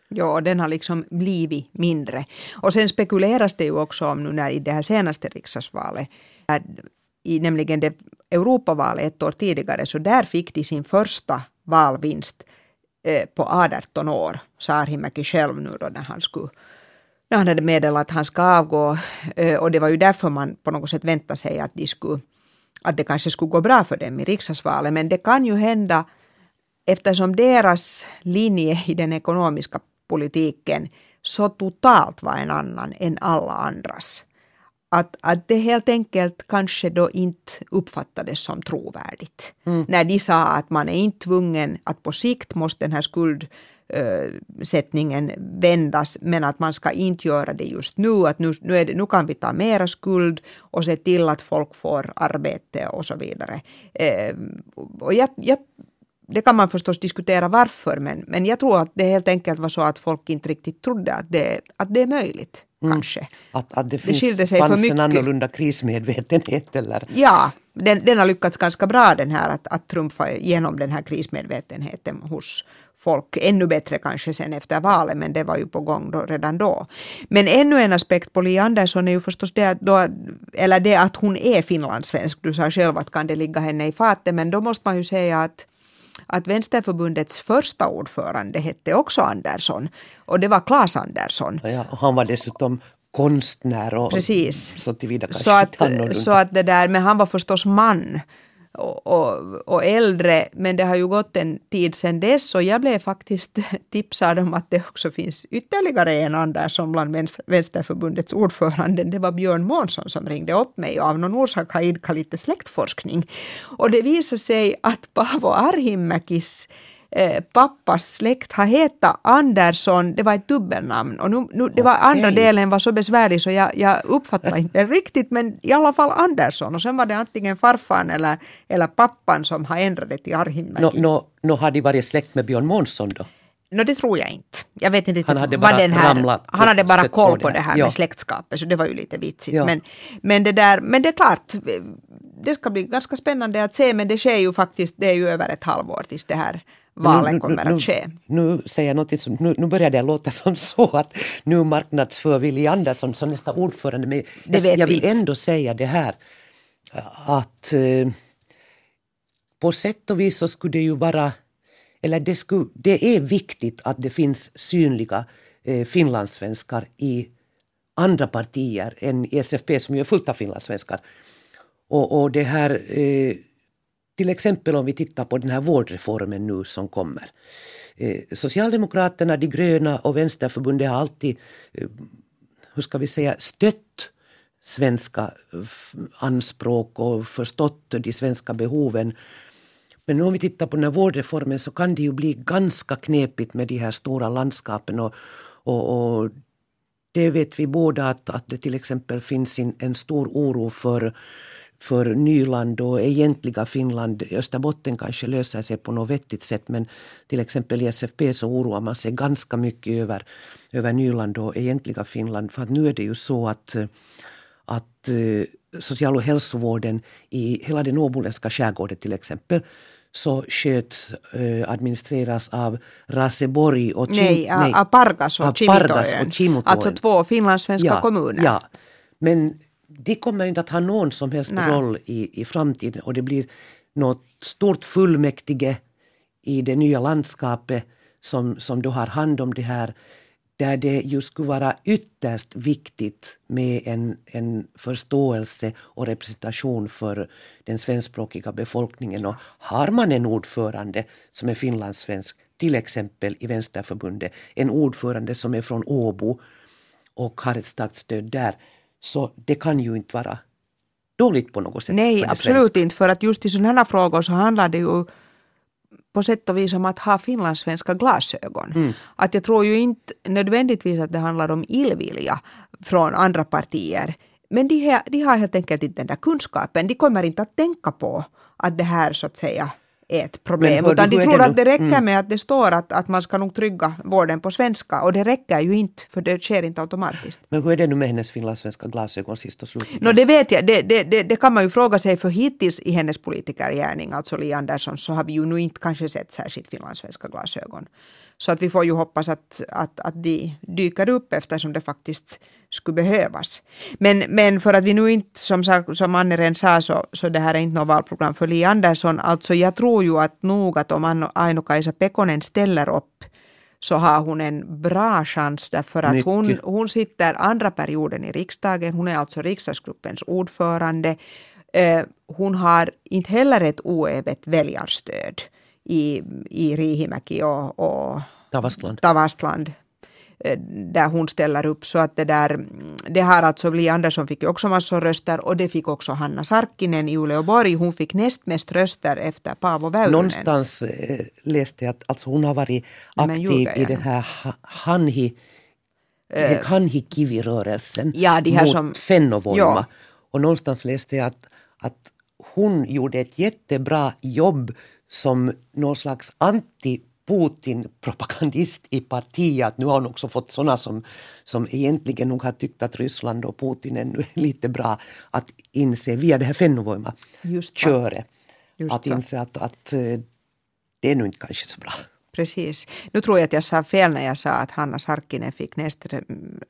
Ja, 0.10 0.42
den 0.42 0.60
har 0.60 0.68
liksom 0.68 1.06
blivit 1.10 1.68
mindre. 1.72 2.25
Och 2.51 2.74
sen 2.74 2.89
spekuleras 2.89 3.54
det 3.54 3.63
ju 3.63 3.72
också 3.72 4.06
om 4.06 4.24
nu 4.24 4.32
när 4.32 4.50
i 4.50 4.60
det 4.60 4.72
här 4.72 4.82
senaste 4.82 5.28
riksdagsvalet, 5.28 6.10
i 7.24 7.39
nämligen 7.39 7.80
det 7.80 7.94
Europavalet 8.32 9.13
ett 9.13 9.24
år 9.24 9.32
tidigare, 9.32 9.86
så 9.86 9.98
där 9.98 10.24
fick 10.24 10.54
de 10.54 10.63
sin 10.63 10.84
första 10.84 11.42
valvinst 11.63 12.44
eh, 13.10 13.25
på 13.25 13.44
18 13.44 14.10
år, 14.10 14.39
sa 14.58 14.74
Arhimäki 14.74 15.24
själv 15.24 15.62
nu 15.62 15.78
då 15.80 15.89
när 15.89 16.01
han 16.01 16.22
skulle 16.22 16.50
när 17.30 17.38
han 17.38 17.48
hade 17.48 17.62
meddelat 17.62 18.01
att 18.01 18.12
han 18.12 18.25
ska 18.25 18.44
avgå. 18.44 18.98
Eh, 19.36 19.60
och 19.60 19.72
det 19.72 19.80
var 19.80 19.88
ju 19.88 19.98
därför 19.98 20.30
man 20.30 20.56
på 20.63 20.72
något 20.72 20.89
sätt 20.89 21.04
väntade 21.04 21.38
sig 21.38 21.60
att 21.60 21.74
de 21.74 21.88
skulle 21.88 22.20
att 22.82 22.98
det 22.98 23.04
kanske 23.04 23.30
skulle 23.30 23.50
gå 23.50 23.62
bra 23.62 23.84
för 23.84 23.98
dem 23.98 24.20
i 24.20 24.24
riksdagsvalet. 24.24 24.94
Men 24.94 25.10
det 25.10 25.18
kan 25.18 25.46
ju 25.46 25.56
hända 25.56 26.06
eftersom 26.86 27.36
deras 27.36 28.06
linje 28.22 28.84
i 28.86 28.94
den 28.94 29.13
ekonomiska 29.13 29.80
politiken 30.10 30.89
så 31.22 31.50
totalt 31.50 32.24
var 32.24 32.38
en 32.38 32.51
annan 32.51 32.94
än 33.00 33.18
alla 33.22 33.51
andras. 33.51 34.24
Att, 34.91 35.15
att 35.22 35.48
det 35.48 35.55
helt 35.55 35.89
enkelt 35.89 36.48
kanske 36.48 36.89
då 36.89 37.12
inte 37.12 37.51
uppfattades 37.72 38.39
som 38.39 38.62
trovärdigt. 38.62 39.53
När 39.88 40.03
de 40.03 40.19
sa 40.19 40.43
att 40.43 40.69
man 40.69 40.89
är 40.89 40.93
inte 40.93 41.19
tvungen, 41.19 41.77
att 41.84 42.03
på 42.03 42.12
sikt 42.12 42.55
måste 42.55 42.86
den 42.86 42.91
här 42.91 43.01
skuld 43.01 43.48
sättningen 44.63 45.31
vändas 45.62 46.17
men 46.22 46.43
att 46.43 46.60
man 46.60 46.74
ska 46.74 46.91
inte 46.91 47.27
göra 47.27 47.53
det 47.53 47.63
just 47.63 47.98
nu. 47.98 48.27
Att 48.27 48.39
nu, 48.39 48.53
nu, 48.62 48.86
det, 48.86 48.93
nu 48.93 49.05
kan 49.05 49.25
vi 49.25 49.34
ta 49.34 49.53
mera 49.53 49.88
skuld 49.88 50.41
och 50.58 50.86
se 50.86 50.96
till 50.96 51.29
att 51.29 51.41
folk 51.41 51.75
får 51.75 52.13
arbete 52.15 52.88
och 52.88 53.05
så 53.05 53.15
vidare. 53.15 53.62
och 55.00 55.13
jag, 55.13 55.29
jag 55.36 55.58
det 56.31 56.41
kan 56.41 56.55
man 56.55 56.69
förstås 56.69 57.00
diskutera 57.00 57.48
varför, 57.48 57.98
men, 57.98 58.24
men 58.27 58.46
jag 58.46 58.60
tror 58.60 58.81
att 58.81 58.91
det 58.93 59.03
helt 59.03 59.27
enkelt 59.27 59.60
var 59.60 59.69
så 59.69 59.81
att 59.81 60.00
folk 60.00 60.29
inte 60.29 60.50
riktigt 60.50 60.81
trodde 60.81 61.13
att 61.13 61.25
det, 61.29 61.62
att 61.77 61.93
det 61.93 62.01
är 62.01 62.08
möjligt. 62.08 62.65
Mm. 62.83 62.93
Kanske. 62.93 63.27
Att, 63.51 63.74
att 63.74 63.89
det, 63.89 63.98
finns, 63.98 64.38
det 64.38 64.48
sig 64.48 64.59
fanns 64.59 64.89
en 64.89 65.00
annorlunda 65.00 65.48
krismedvetenhet 65.48 66.75
eller? 66.75 67.03
Ja, 67.13 67.51
den, 67.74 68.05
den 68.05 68.17
har 68.17 68.25
lyckats 68.25 68.57
ganska 68.57 68.88
bra 68.88 69.15
den 69.15 69.31
här 69.31 69.50
att, 69.50 69.67
att 69.67 69.88
trumfa 69.88 70.31
igenom 70.31 70.79
den 70.79 70.91
här 70.91 71.01
krismedvetenheten 71.01 72.21
hos 72.21 72.63
folk. 72.98 73.38
Ännu 73.41 73.67
bättre 73.67 73.98
kanske 73.98 74.33
sen 74.33 74.53
efter 74.53 74.81
valet, 74.81 75.17
men 75.17 75.33
det 75.33 75.43
var 75.43 75.57
ju 75.57 75.67
på 75.67 75.81
gång 75.81 76.12
då, 76.12 76.21
redan 76.21 76.57
då. 76.57 76.86
Men 77.29 77.48
ännu 77.48 77.81
en 77.81 77.93
aspekt 77.93 78.33
på 78.33 78.41
Li 78.41 78.57
Andersson 78.57 79.07
är 79.07 79.12
ju 79.12 79.19
förstås 79.19 79.53
det 79.53 79.65
att, 79.65 79.81
då, 79.81 80.07
eller 80.53 80.79
det 80.79 80.95
att 80.95 81.15
hon 81.15 81.38
är 81.38 81.62
finlandssvensk. 81.62 82.39
Du 82.41 82.53
sa 82.53 82.71
själv 82.71 82.98
att 82.98 83.12
kan 83.12 83.27
det 83.27 83.36
ligga 83.36 83.62
henne 83.62 83.88
i 83.88 83.91
fatet, 83.91 84.36
men 84.36 84.51
då 84.51 84.62
måste 84.62 84.81
man 84.86 84.98
ju 84.98 85.03
säga 85.03 85.41
att 85.41 85.67
att 86.27 86.47
Vänsterförbundets 86.47 87.39
första 87.39 87.88
ordförande 87.88 88.59
hette 88.59 88.93
också 88.93 89.21
Andersson 89.21 89.89
och 90.25 90.39
det 90.39 90.47
var 90.47 90.59
Claes 90.59 90.95
Andersson. 90.95 91.59
Ja, 91.63 91.85
och 91.91 91.97
han 91.97 92.15
var 92.15 92.25
dessutom 92.25 92.81
konstnär 93.11 93.93
och 93.93 94.11
Precis. 94.11 94.75
så 94.77 94.93
tillvida 94.93 95.27
kanske 95.27 95.43
så 95.43 95.51
att, 95.51 96.15
så 96.17 96.31
att 96.31 96.53
det 96.53 96.63
där, 96.63 96.88
men 96.88 97.01
han 97.01 97.17
var 97.17 97.25
förstås 97.25 97.65
man 97.65 98.19
och, 98.79 99.07
och, 99.07 99.55
och, 99.65 99.86
äldre, 99.86 100.48
men 100.51 100.75
det 100.75 100.83
har 100.83 100.95
ju 100.95 101.07
gått 101.07 101.38
en 101.38 101.59
tid 101.71 101.95
sedan 101.95 102.19
dess 102.19 102.55
och 102.55 102.63
jag 102.63 102.81
blev 102.81 103.00
faktiskt 103.00 103.59
tipsad 103.91 104.39
om 104.39 104.53
att 104.53 104.65
det 104.69 104.83
också 104.89 105.12
finns 105.12 105.45
ytterligare 105.45 106.13
en 106.13 106.36
Andersson 106.36 106.91
bland 106.91 107.29
Vänsterförbundets 107.45 108.33
ordförande. 108.33 109.03
Det 109.03 109.19
var 109.19 109.31
Björn 109.31 109.63
Månsson 109.63 110.09
som 110.09 110.25
ringde 110.25 110.53
upp 110.53 110.77
mig 110.77 111.00
och 111.00 111.07
av 111.07 111.19
någon 111.19 111.36
orsak 111.36 111.71
har 111.71 111.81
idkat 111.81 112.15
lite 112.15 112.38
släktforskning. 112.38 113.27
Och 113.77 113.91
det 113.91 114.01
visade 114.01 114.39
sig 114.39 114.75
att 114.83 115.13
Paavo 115.13 115.48
Arhimäkis 115.48 116.67
eh, 117.12 117.44
pappas 117.54 118.13
släkt 118.13 118.51
har 118.51 118.66
hetat 118.66 119.20
Andersson, 119.22 120.16
det 120.16 120.24
var 120.24 120.34
ett 120.34 120.48
dubbelnamn 120.48 121.20
och 121.20 121.32
nu, 121.32 121.48
nu, 121.51 121.68
det 121.68 121.82
var 121.82 121.96
okay. 121.96 122.12
andra 122.12 122.32
delen 122.32 122.70
var 122.70 122.80
så 122.80 122.92
besvärlig 122.92 123.42
så 123.42 123.51
jag, 123.51 123.78
jag 123.78 124.06
uppfattade 124.06 124.60
inte 124.60 124.86
riktigt 124.86 125.32
men 125.32 125.60
i 125.62 125.74
alla 125.74 125.94
fall 125.94 126.12
Andersson 126.12 126.75
och 126.75 126.82
sen 126.82 126.98
var 126.98 127.06
det 127.06 127.16
antingen 127.16 127.58
farfan 127.58 128.10
eller, 128.10 128.38
eller 128.68 128.88
pappan 128.88 129.46
som 129.46 129.66
har 129.66 129.78
ändrat 129.78 130.10
det 130.10 130.18
till 130.18 130.36
Arhimäki. 130.36 130.82
Nå, 130.82 130.92
no, 130.96 131.25
no, 131.42 131.54
har 131.54 131.72
de 131.72 131.82
varit 131.82 132.06
släkt 132.06 132.36
med 132.36 132.46
Björn 132.46 132.66
Månsson 132.66 133.10
då? 133.10 133.25
No, 133.72 133.84
det 133.84 133.96
tror 133.96 134.18
jag 134.18 134.30
inte. 134.30 134.58
Jag 134.74 134.92
vet 134.92 135.08
inte 135.08 135.24
han 135.28 135.38
hade 135.38 135.58
vad 135.58 135.78
den 135.78 135.92
här, 135.92 136.39
Han 136.48 136.68
hade 136.68 136.84
bara 136.84 137.08
koll 137.08 137.39
på 137.39 137.50
det 137.50 137.60
här, 137.60 137.78
ja. 137.78 137.86
med 137.86 137.92
släktskapet, 137.92 138.60
så 138.60 138.66
det 138.66 138.75
var 138.75 138.86
ju 138.86 138.94
lite 138.94 139.18
vitsigt. 139.18 139.56
Ja. 139.56 139.66
Men, 139.66 139.82
men, 140.22 140.44
det 140.44 140.51
där, 140.51 140.80
men 140.82 141.01
det 141.01 141.10
är 141.10 141.13
klart, 141.13 141.54
det 142.44 142.54
ska 142.54 142.70
bli 142.70 142.84
ganska 142.84 143.16
spännande 143.16 143.63
att 143.63 143.75
se, 143.75 143.94
men 143.94 144.08
det 144.08 144.18
sker 144.18 144.36
ju 144.36 144.54
faktiskt, 144.54 144.96
det 144.98 145.10
är 145.10 145.13
ju 145.13 145.30
över 145.30 145.50
ett 145.50 145.63
halvår 145.63 146.06
tills 146.10 146.25
det 146.25 146.36
här 146.36 146.63
valen 147.00 147.39
kommer 147.39 147.74
att 147.74 147.82
ske. 147.82 148.08
Nu, 148.25 148.62
säger 148.65 148.89
jag 148.89 148.96
något 148.96 149.22
som, 149.22 149.38
nu, 149.39 149.56
nu 149.58 149.68
börjar 149.68 149.89
det 149.89 150.01
låta 150.01 150.32
som 150.32 150.56
så 150.72 150.84
att 150.84 151.18
nu 151.44 151.63
marknadsför 151.63 152.39
Willy 152.39 152.68
Andersson 152.68 153.15
som 153.15 153.29
nästa 153.29 153.53
ordförande. 153.53 154.08
Men 154.08 154.24
det 154.44 154.60
jag, 154.60 154.77
jag 154.77 154.88
vill 154.88 155.06
ändå 155.06 155.36
säga 155.36 155.74
det 155.74 155.86
här 155.86 156.15
att 157.25 157.74
eh, 157.74 158.08
på 159.62 159.72
sätt 159.72 160.10
och 160.10 160.20
vis 160.20 160.38
så 160.38 160.48
skulle 160.48 160.72
det 160.72 160.82
ju 160.82 160.96
vara, 160.96 161.32
eller 162.01 162.20
det, 162.20 162.36
skulle, 162.36 162.65
det 162.74 163.15
är 163.15 163.20
viktigt 163.20 163.82
att 163.84 164.01
det 164.01 164.10
finns 164.10 164.60
synliga 164.60 165.25
eh, 165.63 165.86
finlandssvenskar 165.86 166.88
i 166.98 167.27
andra 167.96 168.27
partier 168.27 168.94
än 168.98 169.27
SFP 169.32 169.79
som 169.79 169.96
ju 169.96 170.01
är 170.01 170.06
fullt 170.06 170.29
av 170.29 170.34
finlandssvenskar. 170.34 171.00
Och, 171.89 172.22
och 172.22 172.32
det 172.32 172.44
här 172.44 173.00
eh, 173.00 173.36
till 174.19 174.29
exempel 174.29 174.75
om 174.75 174.85
vi 174.85 174.93
tittar 174.93 175.25
på 175.25 175.38
den 175.38 175.49
här 175.49 175.61
vårdreformen 175.61 176.47
nu 176.47 176.63
som 176.63 176.88
kommer. 176.88 177.32
Eh, 177.95 178.21
Socialdemokraterna, 178.32 179.38
de 179.38 179.47
gröna 179.47 179.97
och 179.97 180.17
Vänsterförbundet 180.17 180.89
har 180.89 180.95
alltid, 180.95 181.38
eh, 181.71 181.88
hur 182.73 182.82
ska 182.82 182.97
vi 182.97 183.08
säga, 183.08 183.36
stött 183.38 184.10
svenska 184.62 185.21
eh, 185.53 185.60
anspråk 186.19 186.99
och 186.99 187.27
förstått 187.27 187.84
de 187.88 188.13
svenska 188.13 188.53
behoven. 188.53 189.13
Men 190.05 190.17
nu 190.17 190.23
om 190.23 190.34
vi 190.34 190.39
tittar 190.39 190.67
på 190.67 190.75
den 190.75 190.84
här 190.84 190.91
vårdreformen 190.91 191.60
så 191.60 191.71
kan 191.71 191.95
det 191.95 192.01
ju 192.01 192.12
bli 192.12 192.34
ganska 192.34 192.95
knepigt 192.95 193.53
med 193.53 193.67
de 193.67 193.77
här 193.77 193.91
stora 193.91 194.29
landskapen 194.29 194.99
och, 194.99 195.13
och, 195.63 195.84
och 195.95 196.29
det 197.12 197.29
vet 197.32 197.60
vi 197.60 197.67
båda 197.67 198.10
att, 198.10 198.29
att 198.29 198.47
det 198.47 198.58
till 198.58 198.75
exempel 198.75 199.21
finns 199.21 199.60
en, 199.60 199.75
en 199.79 199.95
stor 199.95 200.27
oro 200.27 200.69
för 200.69 201.13
för 201.82 202.06
Nyland 202.06 202.82
och 202.82 203.02
egentliga 203.02 203.65
Finland. 203.65 204.24
Österbotten 204.32 204.98
kanske 204.98 205.28
löser 205.28 205.62
sig 205.62 205.78
på 205.78 205.92
något 205.92 206.10
vettigt 206.10 206.44
sätt 206.44 206.63
men 206.68 206.86
till 207.28 207.39
exempel 207.39 207.82
i 207.82 207.88
SFP 207.88 208.34
så 208.34 208.48
oroar 208.48 208.82
man 208.82 208.96
sig 208.96 209.12
ganska 209.12 209.58
mycket 209.58 209.94
över, 209.94 210.24
över 210.72 210.94
Nyland 210.94 211.38
och 211.38 211.58
egentliga 211.58 212.04
Finland. 212.04 212.52
För 212.52 212.62
att 212.62 212.70
nu 212.70 212.88
är 212.88 212.94
det 212.94 213.04
ju 213.04 213.15
så 213.15 213.48
att, 213.48 213.76
att 214.65 215.10
eh, 215.10 215.80
social 215.80 216.15
och 216.15 216.22
hälsovården 216.22 217.02
i 217.30 217.62
hela 217.65 217.84
den 217.84 217.98
åboländska 217.98 218.50
skärgården 218.50 218.98
till 218.98 219.13
exempel 219.13 219.62
så 220.12 220.44
sköts, 220.50 221.13
äh, 221.34 221.72
administreras 221.72 222.50
av 222.50 222.78
Raseborg 223.08 223.94
och 223.94 224.08
Kim, 224.08 224.26
nej, 224.26 224.52
nej, 224.58 224.74
av 224.74 224.86
Pargas 224.86 225.39
och 225.39 225.58
Kimitojen. 225.58 226.63
Alltså 226.65 226.92
två 226.92 227.24
finlandssvenska 227.24 227.88
ja, 227.88 228.02
kommuner. 228.02 228.44
Ja, 228.44 228.62
men 229.20 229.54
de 229.89 230.15
kommer 230.15 230.45
inte 230.45 230.62
att 230.62 230.69
ha 230.69 230.80
någon 230.80 231.12
som 231.12 231.32
helst 231.32 231.52
Nej. 231.52 231.71
roll 231.71 231.97
i, 232.06 232.41
i 232.41 232.45
framtiden 232.45 233.02
och 233.02 233.13
det 233.13 233.21
blir 233.21 233.45
något 233.95 234.23
stort 234.41 234.84
fullmäktige 234.84 235.78
i 236.43 236.62
det 236.62 236.75
nya 236.75 236.99
landskapet 236.99 237.86
som, 238.21 238.60
som 238.60 238.82
då 238.82 238.89
har 238.89 239.08
hand 239.08 239.41
om 239.41 239.54
det 239.54 239.62
här 239.62 239.93
där 240.58 240.78
det 240.78 241.02
just 241.02 241.28
skulle 241.28 241.47
vara 241.47 241.75
ytterst 241.84 242.56
viktigt 242.56 243.38
med 243.47 243.82
en, 243.86 244.17
en 244.25 244.67
förståelse 244.75 245.73
och 245.78 246.06
representation 246.06 246.89
för 246.89 247.30
den 247.63 247.80
svenskspråkiga 247.80 248.52
befolkningen. 248.52 249.25
Och 249.25 249.36
har 249.41 249.88
man 249.88 250.12
en 250.12 250.25
ordförande 250.25 251.06
som 251.32 251.49
är 251.49 251.54
finlandssvensk, 251.54 252.38
till 252.58 252.75
exempel 252.75 253.36
i 253.39 253.47
Vänsterförbundet, 253.47 254.32
en 254.56 254.69
ordförande 254.69 255.36
som 255.36 255.54
är 255.54 255.62
från 255.62 255.84
Åbo 255.86 256.39
och 257.13 257.41
har 257.41 257.56
ett 257.56 257.65
starkt 257.65 257.95
stöd 257.95 258.23
där, 258.23 258.56
så 258.99 259.31
det 259.35 259.55
kan 259.55 259.79
ju 259.79 259.95
inte 259.95 260.15
vara 260.17 260.38
dåligt 261.17 261.53
på 261.53 261.62
något 261.62 261.83
sätt. 261.83 261.95
Nej, 261.95 262.25
absolut 262.27 262.57
svenska. 262.57 262.79
inte. 262.79 262.95
För 262.95 263.09
att 263.09 263.23
just 263.23 263.45
i 263.45 263.49
sådana 263.49 263.73
här 263.73 263.85
frågor 263.85 264.21
så 264.21 264.31
handlar 264.31 264.69
det 264.69 264.77
ju 264.77 265.05
på 266.13 266.23
sätt 266.23 266.49
och 266.49 266.57
vis 266.57 266.73
om 266.73 266.85
att 266.85 266.99
ha 266.99 267.17
finlandssvenska 267.17 267.93
glasögon. 267.93 268.71
Mm. 268.71 268.93
Att 269.15 269.33
jag 269.33 269.43
tror 269.43 269.65
ju 269.65 269.79
inte 269.79 270.13
nödvändigtvis 270.27 270.99
att 270.99 271.12
det 271.12 271.19
handlar 271.19 271.51
om 271.51 271.65
illvilja 271.67 272.39
från 272.85 273.15
andra 273.15 273.45
partier. 273.45 274.15
Men 274.49 274.67
de, 274.67 274.79
här, 274.79 275.01
de 275.05 275.21
har 275.21 275.38
helt 275.38 275.55
enkelt 275.55 275.83
inte 275.83 275.99
den 275.99 276.07
där 276.07 276.15
kunskapen. 276.15 276.88
De 276.88 276.95
kommer 276.95 277.23
inte 277.23 277.41
att 277.41 277.55
tänka 277.55 277.91
på 277.91 278.23
att 278.57 278.77
det 278.77 278.83
här 278.83 279.13
så 279.13 279.25
att 279.25 279.38
säga 279.38 279.71
är 280.10 280.26
ett 280.26 280.43
problem. 280.43 280.84
Men, 280.84 280.93
utan 280.93 281.10
de 281.10 281.24
tror 281.24 281.41
att 281.41 281.56
det 281.56 281.65
räcker 281.65 281.86
mm. 281.86 282.06
med 282.06 282.19
att 282.19 282.30
det 282.30 282.38
står 282.38 282.72
att, 282.72 282.91
att 282.91 283.08
man 283.08 283.22
ska 283.22 283.38
nog 283.38 283.56
trygga 283.56 283.93
vården 284.04 284.39
på 284.39 284.52
svenska 284.52 285.02
och 285.02 285.13
det 285.13 285.24
räcker 285.24 285.60
ju 285.60 285.76
inte 285.76 286.04
för 286.13 286.22
det 286.22 286.43
sker 286.43 286.63
inte 286.63 286.82
automatiskt. 286.82 287.41
Men 287.50 287.63
hur 287.63 287.72
är 287.72 287.78
det 287.78 287.88
nu 287.88 287.95
med 287.95 288.08
hennes 288.08 288.32
finlandssvenska 288.32 288.88
glasögon 288.88 289.38
sist 289.38 289.62
och 289.62 289.67
slut? 289.67 290.02
No, 290.02 290.12
det 290.12 290.26
vet 290.26 290.52
jag, 290.52 290.65
det, 290.65 290.82
det, 290.82 291.04
det, 291.04 291.24
det, 291.24 291.36
kan 291.36 291.54
man 291.54 291.63
ju 291.63 291.69
fråga 291.69 292.00
sig 292.00 292.17
för 292.17 292.30
hittills 292.30 292.80
i 292.80 292.91
hennes 292.91 293.17
politikergärning, 293.17 294.13
alltså 294.13 294.38
Li 294.38 294.54
Andersson, 294.54 294.98
så 294.98 295.13
har 295.13 295.24
vi 295.24 295.34
ju 295.34 295.45
nu 295.45 295.62
inte 295.62 295.80
kanske 295.80 296.10
sett 296.10 296.32
särskilt 296.32 296.67
finlandssvenska 296.67 297.28
glasögon. 297.28 297.86
Så 298.41 298.52
att 298.52 298.62
vi 298.62 298.69
får 298.69 298.86
ju 298.86 298.91
hoppas 298.91 299.30
att, 299.30 299.62
att, 299.69 299.99
att 299.99 300.23
de 300.23 300.56
dyker 300.62 301.10
upp 301.10 301.34
eftersom 301.34 301.73
det 301.73 301.82
faktiskt 301.82 302.39
skulle 302.69 302.95
behövas. 302.95 303.62
Men, 303.93 304.23
men 304.30 304.60
för 304.60 304.73
att 304.73 304.84
vi 304.84 304.93
nu 304.93 305.12
inte, 305.12 305.39
som, 305.39 305.63
som 305.93 306.15
Anne 306.15 306.38
redan 306.38 306.56
sa, 306.56 306.82
så, 306.82 307.06
så 307.13 307.30
det 307.30 307.39
här 307.39 307.54
är 307.54 307.60
inte 307.60 307.80
något 307.80 307.88
valprogram 307.88 308.34
för 308.34 308.47
Li 308.47 308.63
Andersson. 308.63 309.19
Alltså 309.19 309.54
jag 309.54 309.75
tror 309.75 310.04
ju 310.04 310.19
att 310.19 310.43
nog 310.43 310.80
att 310.80 310.91
om 310.91 311.30
Aino-Kaisa 311.36 311.91
Pekonen 311.91 312.41
ställer 312.41 312.89
upp 312.89 313.25
så 313.80 313.95
har 313.95 314.19
hon 314.19 314.41
en 314.41 314.82
bra 314.82 315.25
chans 315.25 315.69
därför 315.69 316.04
att 316.04 316.25
hon, 316.25 316.60
hon 316.63 316.89
sitter 316.89 317.41
andra 317.41 317.71
perioden 317.71 318.23
i 318.23 318.32
riksdagen. 318.32 318.93
Hon 318.93 319.08
är 319.08 319.15
alltså 319.15 319.41
riksdagsgruppens 319.41 320.23
ordförande. 320.28 321.17
Eh, 321.73 322.04
hon 322.28 322.56
har 322.56 322.91
inte 323.04 323.32
heller 323.32 323.62
ett 323.62 323.80
oävet 323.84 324.47
väljarstöd 324.47 325.41
i, 325.89 326.23
i 326.49 326.75
Riihimäki 326.75 327.43
och, 327.43 327.80
och 327.80 328.21
Tavastland. 328.52 329.02
Tavastland 329.02 329.71
eh, 330.39 330.60
där 330.93 331.08
hon 331.08 331.28
ställer 331.28 331.65
upp. 331.65 331.86
Så 331.86 331.99
att 331.99 332.15
det 332.15 332.25
där, 332.25 332.65
det 333.10 333.21
har 333.21 333.43
alltså 333.43 333.69
Li 333.69 333.89
Andersson 333.89 334.28
fick 334.28 334.43
ju 334.43 334.49
också 334.49 334.67
massor 334.67 335.02
röster 335.02 335.45
och 335.45 335.58
det 335.58 335.69
fick 335.69 335.88
också 335.88 336.12
Hanna 336.12 336.43
Sarkkinen 336.43 337.10
i 337.10 337.17
Uleåborg. 337.17 337.73
Hon 337.73 337.93
fick 337.93 338.13
näst 338.13 338.45
mest 338.45 338.71
röster 338.71 339.17
efter 339.17 339.56
Paavo 339.56 339.89
Väyrynen. 339.89 340.12
Någonstans 340.12 340.82
eh, 340.82 341.25
läste 341.43 341.86
jag 341.86 341.89
att 341.89 342.04
alltså 342.06 342.30
hon 342.30 342.43
har 342.43 342.54
varit 342.54 342.86
aktiv 343.15 343.67
i 343.75 343.86
den 343.86 344.02
här 344.02 344.25
Hanhi 344.62 345.34
eh, 346.34 346.60
Hanhikivi-rörelsen 346.63 348.12
ja, 348.15 348.41
de 348.41 348.52
här 348.52 348.62
mot 348.62 348.69
som, 348.69 348.93
Fennovoima. 348.93 349.58
Ja. 349.58 349.86
Och 350.32 350.41
någonstans 350.41 350.86
läste 350.86 351.15
jag 351.15 351.28
att, 351.28 351.49
att 351.82 352.12
hon 352.54 352.86
gjorde 352.89 353.19
ett 353.19 353.39
jättebra 353.39 354.13
jobb 354.21 354.71
som 355.10 355.52
någon 355.72 355.95
slags 355.95 356.32
anti 356.38 357.02
Putin-propagandist 357.30 358.88
i 358.89 359.02
partiet. 359.02 359.67
Att 359.67 359.78
nu 359.78 359.86
har 359.86 359.93
hon 359.93 360.06
också 360.06 360.30
fått 360.30 360.52
sådana 360.52 360.78
som, 360.78 361.04
som 361.43 361.67
egentligen 361.72 362.30
nog 362.30 362.43
har 362.43 362.52
tyckt 362.52 362.84
att 362.84 362.95
Ryssland 362.95 363.45
och 363.45 363.58
Putin 363.58 363.98
är 363.98 364.28
lite 364.34 364.69
bra 364.69 365.00
att 365.32 365.52
inse 365.72 366.15
via 366.15 366.38
det 366.38 366.45
här 366.45 366.54
Fennovoima-köret. 366.54 368.26
Att 368.89 369.08
inse 369.08 369.41
att, 369.41 369.58
att 369.58 369.93
eh, 369.93 370.19
det 371.00 371.12
är 371.12 371.15
nog 371.15 371.28
inte 371.28 371.38
kanske 371.38 371.69
så 371.69 371.80
bra. 371.80 371.91
Precis. 372.39 372.88
Nu 373.12 373.21
tror 373.21 373.39
jag 373.39 373.45
att 373.45 373.54
jag 373.54 373.63
sa 373.63 373.84
fel 373.84 374.12
när 374.12 374.25
jag 374.25 374.38
sa 374.38 374.49
att 374.49 374.71
Hanna 374.71 374.99
Sarkkinen 374.99 375.52
fick 375.52 375.75
näst 375.75 376.06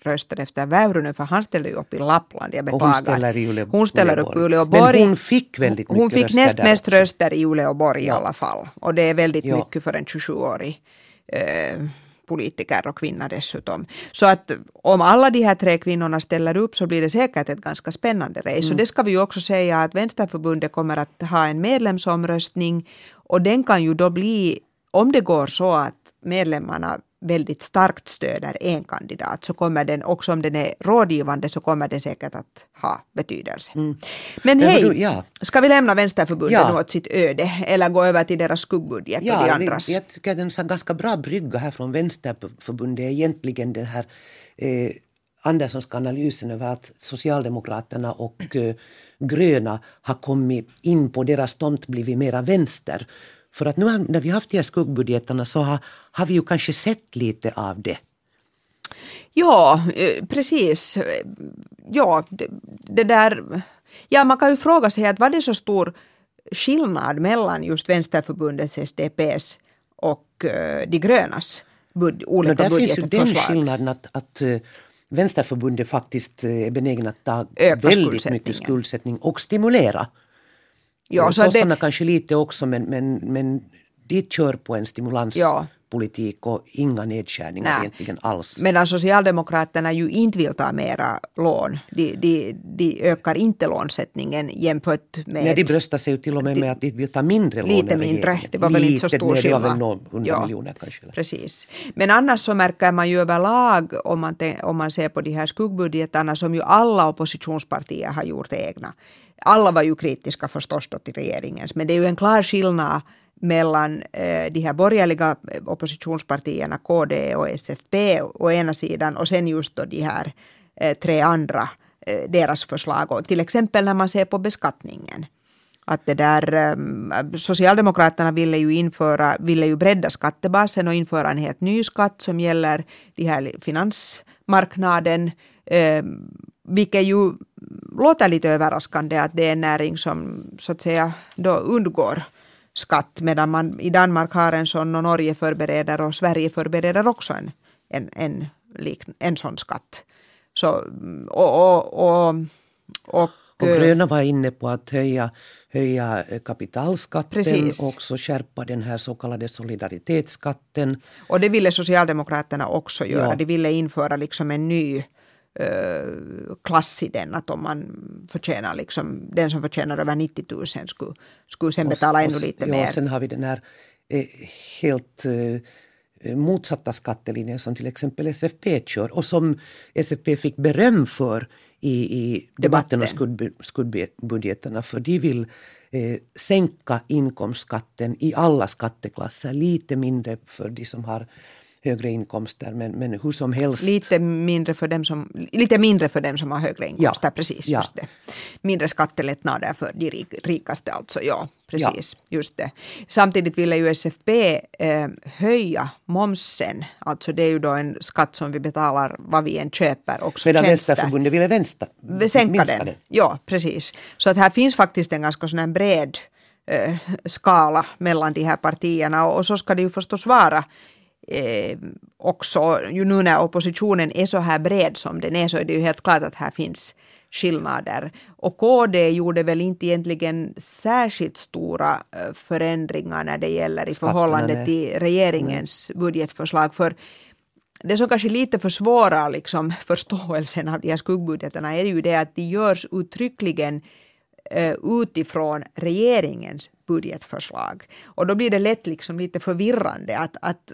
röster 0.04 0.40
efter 0.40 0.66
Väyrynen 0.66 1.14
för 1.14 1.24
han 1.24 1.44
ställde 1.44 1.70
ju 1.70 1.76
upp 1.76 1.94
i 1.94 2.00
Lappland. 2.00 2.54
Jag 2.54 2.66
beklagar. 2.66 2.86
Och 2.86 2.92
hon 2.92 3.02
ställer, 3.02 3.38
i 3.38 3.48
Ule, 3.48 3.68
hon 3.72 3.88
ställer 3.88 4.20
upp 4.20 4.36
i 4.36 4.40
Uleåborg. 4.40 5.00
Men 5.00 5.08
hon 5.08 5.18
fick 5.18 5.60
väldigt 5.60 5.90
mycket 5.90 6.02
Hon 6.02 6.12
fick 6.12 6.34
näst 6.34 6.58
mest 6.58 6.88
också. 6.88 7.00
röster 7.00 7.34
i 7.34 7.46
Uleåborg 7.46 8.06
ja. 8.06 8.14
i 8.14 8.18
alla 8.18 8.34
fall. 8.34 8.68
Och 8.82 8.94
det 8.94 9.02
är 9.02 9.14
väldigt 9.14 9.46
ja. 9.46 9.58
mycket 9.58 9.84
för 9.84 9.94
en 9.94 10.06
27-årig 10.06 10.82
eh, 11.28 11.80
politiker 12.28 12.88
och 12.88 12.98
kvinna 12.98 13.28
dessutom. 13.28 13.86
Så 14.12 14.26
att 14.26 14.52
om 14.84 15.02
alla 15.02 15.30
de 15.30 15.44
här 15.44 15.56
tre 15.56 15.78
kvinnorna 15.78 16.20
ställer 16.20 16.58
upp 16.58 16.76
så 16.76 16.88
blir 16.88 17.02
det 17.02 17.10
säkert 17.10 17.50
ett 17.50 17.62
ganska 17.62 17.92
spännande 17.92 18.40
race. 18.40 18.68
Mm. 18.68 18.72
Och 18.72 18.78
det 18.78 18.86
ska 18.86 19.04
vi 19.04 19.12
ju 19.12 19.22
också 19.22 19.40
säga 19.42 19.82
att 19.82 19.96
Vänsterförbundet 19.96 20.72
kommer 20.72 20.98
att 20.98 21.22
ha 21.30 21.48
en 21.48 21.62
medlemsomröstning 21.62 22.88
och 23.30 23.42
den 23.42 23.64
kan 23.64 23.84
ju 23.84 23.94
då 23.94 24.10
bli 24.10 24.60
om 24.92 25.12
det 25.12 25.22
går 25.22 25.48
så 25.48 25.72
att 25.76 25.96
medlemmarna 26.22 27.00
väldigt 27.22 27.64
starkt 27.64 28.10
stöder 28.10 28.58
en 28.62 28.84
kandidat 28.84 29.46
så 29.46 29.54
kommer 29.54 29.86
den, 29.86 30.04
också 30.04 30.32
om 30.32 30.42
den 30.42 30.56
är 30.56 30.74
rådgivande, 30.80 31.50
så 31.50 31.62
kommer 31.62 31.88
det 31.88 32.00
säkert 32.00 32.36
att 32.36 32.66
ha 32.82 33.02
betydelse. 33.14 33.72
Mm. 33.76 33.98
Men 34.44 34.60
hej, 34.60 34.82
du, 34.82 34.94
ja. 35.00 35.24
ska 35.42 35.62
vi 35.62 35.70
lämna 35.70 35.96
Vänsterförbundet 35.96 36.52
ja. 36.52 36.80
åt 36.80 36.90
sitt 36.90 37.08
öde 37.08 37.52
eller 37.68 37.90
gå 37.90 38.04
över 38.04 38.24
till 38.24 38.38
deras 38.38 38.60
skuggbudget 38.60 39.24
ja, 39.24 39.40
och 39.40 39.46
de 39.46 39.52
andras? 39.52 39.90
Jag 39.90 40.08
tycker 40.08 40.32
att 40.32 40.60
en 40.60 40.68
ganska 40.68 40.94
bra 40.94 41.18
brygga 41.18 41.60
här 41.60 41.72
från 41.72 41.92
Vänsterförbundet 41.92 43.04
är 43.04 43.10
egentligen 43.10 43.74
den 43.74 43.86
här 43.86 44.06
eh, 44.58 44.92
Anderssonska 45.42 45.98
analysen 45.98 46.52
över 46.52 46.68
att 46.68 46.92
Socialdemokraterna 46.98 48.12
och 48.12 48.56
eh, 48.56 48.76
gröna 49.20 49.80
har 50.02 50.16
kommit 50.16 50.70
in 50.82 51.12
på 51.12 51.24
deras 51.24 51.56
tomt 51.56 51.88
blivit 51.88 52.18
mera 52.18 52.42
vänster. 52.42 53.08
För 53.54 53.66
att 53.66 53.78
nu 53.78 54.06
när 54.10 54.22
vi 54.22 54.30
haft 54.30 54.50
de 54.50 54.58
här 54.58 54.64
skuggbudgeterna 54.64 55.46
så 55.46 55.60
har, 55.62 55.80
har 56.12 56.26
vi 56.26 56.34
ju 56.34 56.42
kanske 56.42 56.74
sett 56.74 57.16
lite 57.16 57.52
av 57.56 57.82
det. 57.82 57.98
Ja, 59.34 59.84
precis. 60.30 60.98
Ja, 61.92 62.26
det, 62.30 62.48
det 62.84 63.04
där... 63.04 63.62
Ja, 64.10 64.24
man 64.24 64.38
kan 64.38 64.50
ju 64.50 64.58
fråga 64.58 64.90
sig 64.90 65.06
att 65.06 65.20
var 65.20 65.30
det 65.30 65.42
så 65.42 65.54
stor 65.54 65.94
skillnad 66.52 67.20
mellan 67.20 67.64
just 67.64 67.90
Vänsterförbundets, 67.90 68.80
SDPs 68.90 69.60
och 69.96 70.26
uh, 70.46 70.52
de 70.88 70.98
grönas 71.00 71.64
bud, 71.94 72.24
olika 72.28 72.54
no, 72.54 72.58
där 72.58 72.70
budgetförslag? 72.70 73.12
finns 73.12 73.28
ju 73.28 73.34
den 73.34 73.36
skillnaden 73.36 73.88
att, 73.88 74.08
att 74.12 74.42
uh, 74.42 74.58
Vänsterförbundet 75.10 75.88
faktiskt 75.88 76.44
är 76.44 76.72
benägen 76.72 77.08
att 77.08 77.24
ta 77.24 77.48
Öka 77.56 77.88
väldigt 77.88 78.30
mycket 78.30 78.56
skuldsättning 78.56 79.18
och 79.18 79.42
stimulera 79.42 80.08
Ja, 81.12 81.32
så 81.32 81.44
Sossarna 81.44 81.76
det... 81.76 81.82
kanske 81.82 82.04
lite 82.04 82.36
också 82.36 82.66
men, 82.66 82.84
men, 82.84 83.16
men 83.16 83.62
de 84.08 84.22
kör 84.22 84.54
på 84.54 84.76
en 84.76 84.86
stimulanspolitik 84.86 86.38
ja. 86.42 86.52
och 86.52 86.64
inga 86.66 87.06
nedskärningar 87.06 87.70
Nej. 87.70 87.80
egentligen 87.80 88.18
alls. 88.22 88.62
Medan 88.62 88.88
Socialdemokraterna 88.88 89.92
ju 89.94 90.10
inte 90.10 90.38
vill 90.38 90.54
ta 90.54 90.72
mera 90.72 91.20
lån. 91.38 91.80
De, 91.92 92.16
de, 92.16 92.56
de 92.64 93.02
ökar 93.02 93.36
inte 93.36 93.68
lånsättningen 93.68 94.50
jämfört 94.54 95.28
med... 95.28 95.44
Nej, 95.44 95.56
de 95.56 95.64
bröstar 95.64 95.98
sig 95.98 96.14
ju 96.14 96.18
till 96.18 96.38
och 96.38 96.44
med 96.44 96.58
med 96.58 96.72
att 96.72 96.82
de 96.82 96.92
vill 96.92 97.12
ta 97.12 97.22
mindre 97.22 97.62
lån 97.62 97.70
Lite 97.70 97.98
mindre, 97.98 98.42
det 98.52 98.58
var 98.58 98.70
väl 98.70 98.84
inte 98.84 99.00
så 99.00 99.10
stor 99.10 99.36
skillnad. 99.36 99.62
Det 99.62 99.64
var 99.64 99.70
väl 99.70 99.80
någon 99.80 100.06
hundra 100.12 100.28
ja, 100.30 100.42
miljoner 100.42 100.74
kanske. 100.80 101.06
Precis. 101.06 101.68
Men 101.96 102.10
annars 102.12 102.40
så 102.40 102.54
märker 102.54 102.92
man 102.92 103.10
ju 103.10 103.20
överlag 103.22 103.94
om 104.06 104.20
man, 104.20 104.36
om 104.64 104.78
man 104.78 104.92
ser 104.92 105.10
på 105.10 105.22
de 105.22 105.32
här 105.32 105.46
skuggbudgetarna 105.46 106.36
som 106.36 106.56
ju 106.56 106.62
alla 106.62 107.08
oppositionspartier 107.08 108.08
har 108.08 108.24
gjort 108.24 108.54
egna 108.54 108.94
alla 109.42 109.72
var 109.72 109.84
ju 109.84 109.96
kritiska 109.96 110.48
förstås 110.48 110.88
då 110.88 111.00
till 111.00 111.14
regeringens, 111.14 111.76
men 111.76 111.88
det 111.88 111.94
är 111.94 112.00
ju 112.00 112.06
en 112.06 112.16
klar 112.16 112.44
skillnad 112.44 113.02
mellan 113.42 114.04
eh, 114.14 114.52
de 114.52 114.60
här 114.60 114.74
borgerliga 114.74 115.36
eh, 115.52 115.62
oppositionspartierna, 115.66 116.78
KD 116.78 117.36
och 117.36 117.50
SFP 117.50 118.22
å 118.22 118.52
ena 118.52 118.74
sidan 118.74 119.18
och 119.18 119.28
sen 119.28 119.48
just 119.48 119.76
då 119.76 119.86
de 119.86 120.02
här 120.02 120.34
eh, 120.82 120.98
tre 120.98 121.22
andra, 121.22 121.70
eh, 122.06 122.30
deras 122.30 122.64
förslag. 122.64 123.12
Och 123.12 123.28
till 123.28 123.40
exempel 123.40 123.86
när 123.86 123.94
man 123.94 124.10
ser 124.10 124.26
på 124.26 124.38
beskattningen. 124.38 125.26
Att 125.86 126.06
det 126.06 126.14
där, 126.14 126.54
eh, 126.54 126.76
Socialdemokraterna 127.38 128.32
ville 128.32 128.58
ju, 128.58 128.74
införa, 128.74 129.38
ville 129.40 129.66
ju 129.66 129.76
bredda 129.76 130.10
skattebasen 130.10 130.88
och 130.88 130.94
införa 130.94 131.32
en 131.32 131.38
helt 131.38 131.62
ny 131.62 131.84
skatt 131.84 132.22
som 132.22 132.40
gäller 132.40 132.86
de 133.16 133.26
här 133.26 133.52
finansmarknaden. 133.62 135.32
Eh, 135.66 136.04
Eh, 136.70 136.74
vilket 136.74 137.04
ju 137.04 137.34
låter 137.98 138.30
lite 138.30 138.50
överraskande 138.50 139.18
att 139.18 139.32
det 139.34 139.48
är 139.48 139.52
en 139.52 139.62
näring 139.62 139.98
som 139.98 140.44
så 140.60 140.72
att 140.72 140.82
säga 140.82 141.14
då 141.36 141.52
undgår 141.52 142.24
skatt 142.74 143.22
medan 143.22 143.50
man 143.50 143.80
i 143.80 143.90
Danmark 143.90 144.34
har 144.34 144.54
en 144.54 144.68
sån 144.68 144.96
och 144.96 145.04
Norge 145.04 145.36
förbereder 145.36 146.02
och 146.02 146.16
Sverige 146.16 146.50
förbereder 146.50 147.08
också 147.08 147.34
en, 147.34 147.52
en, 147.90 148.10
en, 148.14 148.46
en 149.20 149.38
sån 149.38 149.58
skatt. 149.58 150.04
Så, 150.54 150.84
och, 151.30 151.52
och, 151.56 151.94
och, 151.94 152.36
och, 153.08 153.30
och 153.60 153.68
gröna 153.68 154.06
var 154.06 154.22
inne 154.22 154.52
på 154.52 154.70
att 154.70 154.90
höja, 154.90 155.32
höja 155.74 156.24
kapitalskatten 156.46 157.30
precis. 157.30 157.80
och 157.80 157.88
också 157.88 158.18
skärpa 158.18 158.66
den 158.66 158.82
här 158.82 158.98
så 158.98 159.16
kallade 159.16 159.48
solidaritetsskatten. 159.48 161.02
Och 161.30 161.40
det 161.40 161.50
ville 161.50 161.72
Socialdemokraterna 161.72 162.68
också 162.68 163.06
göra. 163.06 163.30
Ja. 163.30 163.36
De 163.36 163.46
ville 163.46 163.72
införa 163.72 164.16
liksom 164.16 164.52
en 164.52 164.68
ny 164.68 165.04
klass 166.64 167.04
i 167.04 167.08
den 167.08 167.36
att 167.36 167.50
om 167.50 167.64
man 167.64 167.86
förtjänar 168.32 168.76
liksom, 168.76 169.30
den 169.32 169.50
som 169.50 169.62
förtjänar 169.62 169.98
över 169.98 170.16
90 170.16 170.46
000 170.50 170.68
skulle, 170.68 171.14
skulle 171.48 171.72
sen 171.72 171.90
betala 171.90 172.20
och, 172.20 172.26
ännu 172.26 172.40
lite 172.40 172.66
ja, 172.66 172.72
mer. 172.72 172.86
Sen 172.86 173.08
har 173.08 173.20
vi 173.20 173.28
den 173.28 173.44
här 173.44 173.62
eh, 174.10 174.26
helt 174.82 175.26
eh, 175.26 176.36
motsatta 176.36 176.94
skattelinjen 176.94 177.60
som 177.60 177.76
till 177.76 177.88
exempel 177.88 178.28
SFP 178.28 178.84
kör 178.86 179.18
och 179.18 179.26
som 179.26 179.60
SFP 179.94 180.38
fick 180.38 180.56
beröm 180.56 181.06
för 181.06 181.48
i, 181.80 182.20
i 182.20 182.50
debatten 182.58 183.02
om 183.02 183.08
skuld, 183.08 183.54
skuldbudgeterna 183.60 184.82
för 184.82 185.00
de 185.00 185.20
vill 185.20 185.48
eh, 185.92 186.18
sänka 186.36 187.02
inkomstskatten 187.08 188.16
i 188.20 188.34
alla 188.36 188.68
skatteklasser 188.68 189.54
lite 189.54 189.96
mindre 189.96 190.38
för 190.46 190.70
de 190.70 190.86
som 190.86 191.06
har 191.06 191.28
högre 191.84 192.10
inkomster 192.10 192.72
men, 192.72 192.92
men 192.92 193.20
hur 193.24 193.32
som 193.32 193.54
helst. 193.54 193.84
Lite 193.84 194.20
mindre 194.20 194.74
för 194.74 194.88
dem 194.88 195.06
som, 195.06 195.48
lite 195.52 195.78
mindre 195.78 196.10
för 196.10 196.22
dem 196.22 196.38
som 196.38 196.52
har 196.52 196.60
högre 196.60 196.88
inkomster, 196.88 197.28
ja. 197.28 197.32
precis. 197.32 197.68
Ja. 197.68 197.80
Just 197.80 197.96
det. 197.96 198.08
Mindre 198.62 198.88
skattelättnader 198.88 199.74
för 199.74 199.92
de 199.94 200.10
rik, 200.10 200.34
rikaste 200.44 200.92
alltså, 200.92 201.22
ja. 201.22 201.48
Precis, 201.68 202.18
ja. 202.20 202.38
just 202.38 202.58
det. 202.58 202.72
Samtidigt 203.08 203.58
ville 203.58 203.78
ju 203.78 203.90
SFP 203.90 204.62
eh, 204.80 205.08
höja 205.24 205.90
momsen, 206.06 206.86
alltså 207.00 207.34
det 207.34 207.44
är 207.44 207.50
ju 207.50 207.60
då 207.60 207.70
en 207.70 207.98
skatt 208.02 208.36
som 208.36 208.52
vi 208.52 208.60
betalar 208.60 209.16
vad 209.20 209.44
vi 209.44 209.58
än 209.58 209.72
köper. 209.72 210.24
Också 210.24 210.50
Medan 210.50 210.64
Vänsterförbundet 210.64 211.34
ville 211.34 211.48
vänsta, 211.48 211.86
sänka 212.30 212.66
den. 212.66 212.86
den. 212.86 212.96
Ja, 213.08 213.40
precis. 213.46 213.94
Så 214.18 214.30
att 214.30 214.38
här 214.38 214.50
finns 214.50 214.76
faktiskt 214.76 215.14
en 215.14 215.22
ganska 215.22 215.48
sån 215.48 215.74
bred 215.74 216.18
eh, 216.68 216.96
skala 217.26 217.86
mellan 217.98 218.34
de 218.34 218.44
här 218.44 218.56
partierna 218.56 219.26
och, 219.26 219.38
och 219.38 219.46
så 219.46 219.58
ska 219.58 219.76
det 219.76 219.82
ju 219.82 219.90
förstås 219.90 220.26
vara 220.26 220.64
eh, 221.28 221.78
också, 222.18 222.80
ju 222.92 223.06
nu 223.06 223.24
när 223.24 223.42
oppositionen 223.42 224.12
är 224.12 224.26
så 224.26 224.38
här 224.38 224.60
bred 224.60 224.98
som 224.98 225.22
den 225.22 225.36
är 225.36 225.48
så 225.48 225.58
är 225.58 225.64
det 225.64 225.74
ju 225.74 225.82
helt 225.82 226.02
klart 226.02 226.24
att 226.24 226.36
här 226.36 226.52
finns 226.52 226.96
skillnader. 227.32 228.12
Och 228.38 228.58
KD 228.58 229.10
gjorde 229.10 229.44
väl 229.44 229.62
inte 229.62 229.86
egentligen 229.86 230.54
särskilt 230.58 231.38
stora 231.38 231.92
eh, 231.92 232.34
förändringar 232.34 233.24
när 233.24 233.38
det 233.38 233.50
gäller 233.50 233.90
i 233.90 233.94
Skatterna 233.94 234.14
förhållande 234.14 234.66
till 234.66 235.00
regeringens 235.00 235.92
nej. 235.96 236.00
budgetförslag. 236.00 236.76
För 236.76 236.96
det 237.84 237.98
som 237.98 238.10
kanske 238.10 238.30
lite 238.30 238.60
försvårar 238.60 239.30
liksom 239.30 239.74
förståelsen 239.82 240.68
av 240.68 240.80
de 240.82 240.90
här 240.90 240.98
skuggbudgeterna 240.98 241.76
är 241.76 241.86
ju 241.86 242.02
det 242.02 242.16
att 242.16 242.36
de 242.36 242.42
görs 242.42 242.86
uttryckligen 242.92 243.82
eh, 244.52 244.76
utifrån 244.84 245.64
regeringens 245.76 246.70
budgetförslag. 246.90 247.84
Och 248.18 248.28
då 248.28 248.36
blir 248.36 248.50
det 248.50 248.60
lätt 248.60 248.88
liksom 248.88 249.20
lite 249.20 249.40
förvirrande 249.40 250.18
att, 250.18 250.36
att 250.42 250.72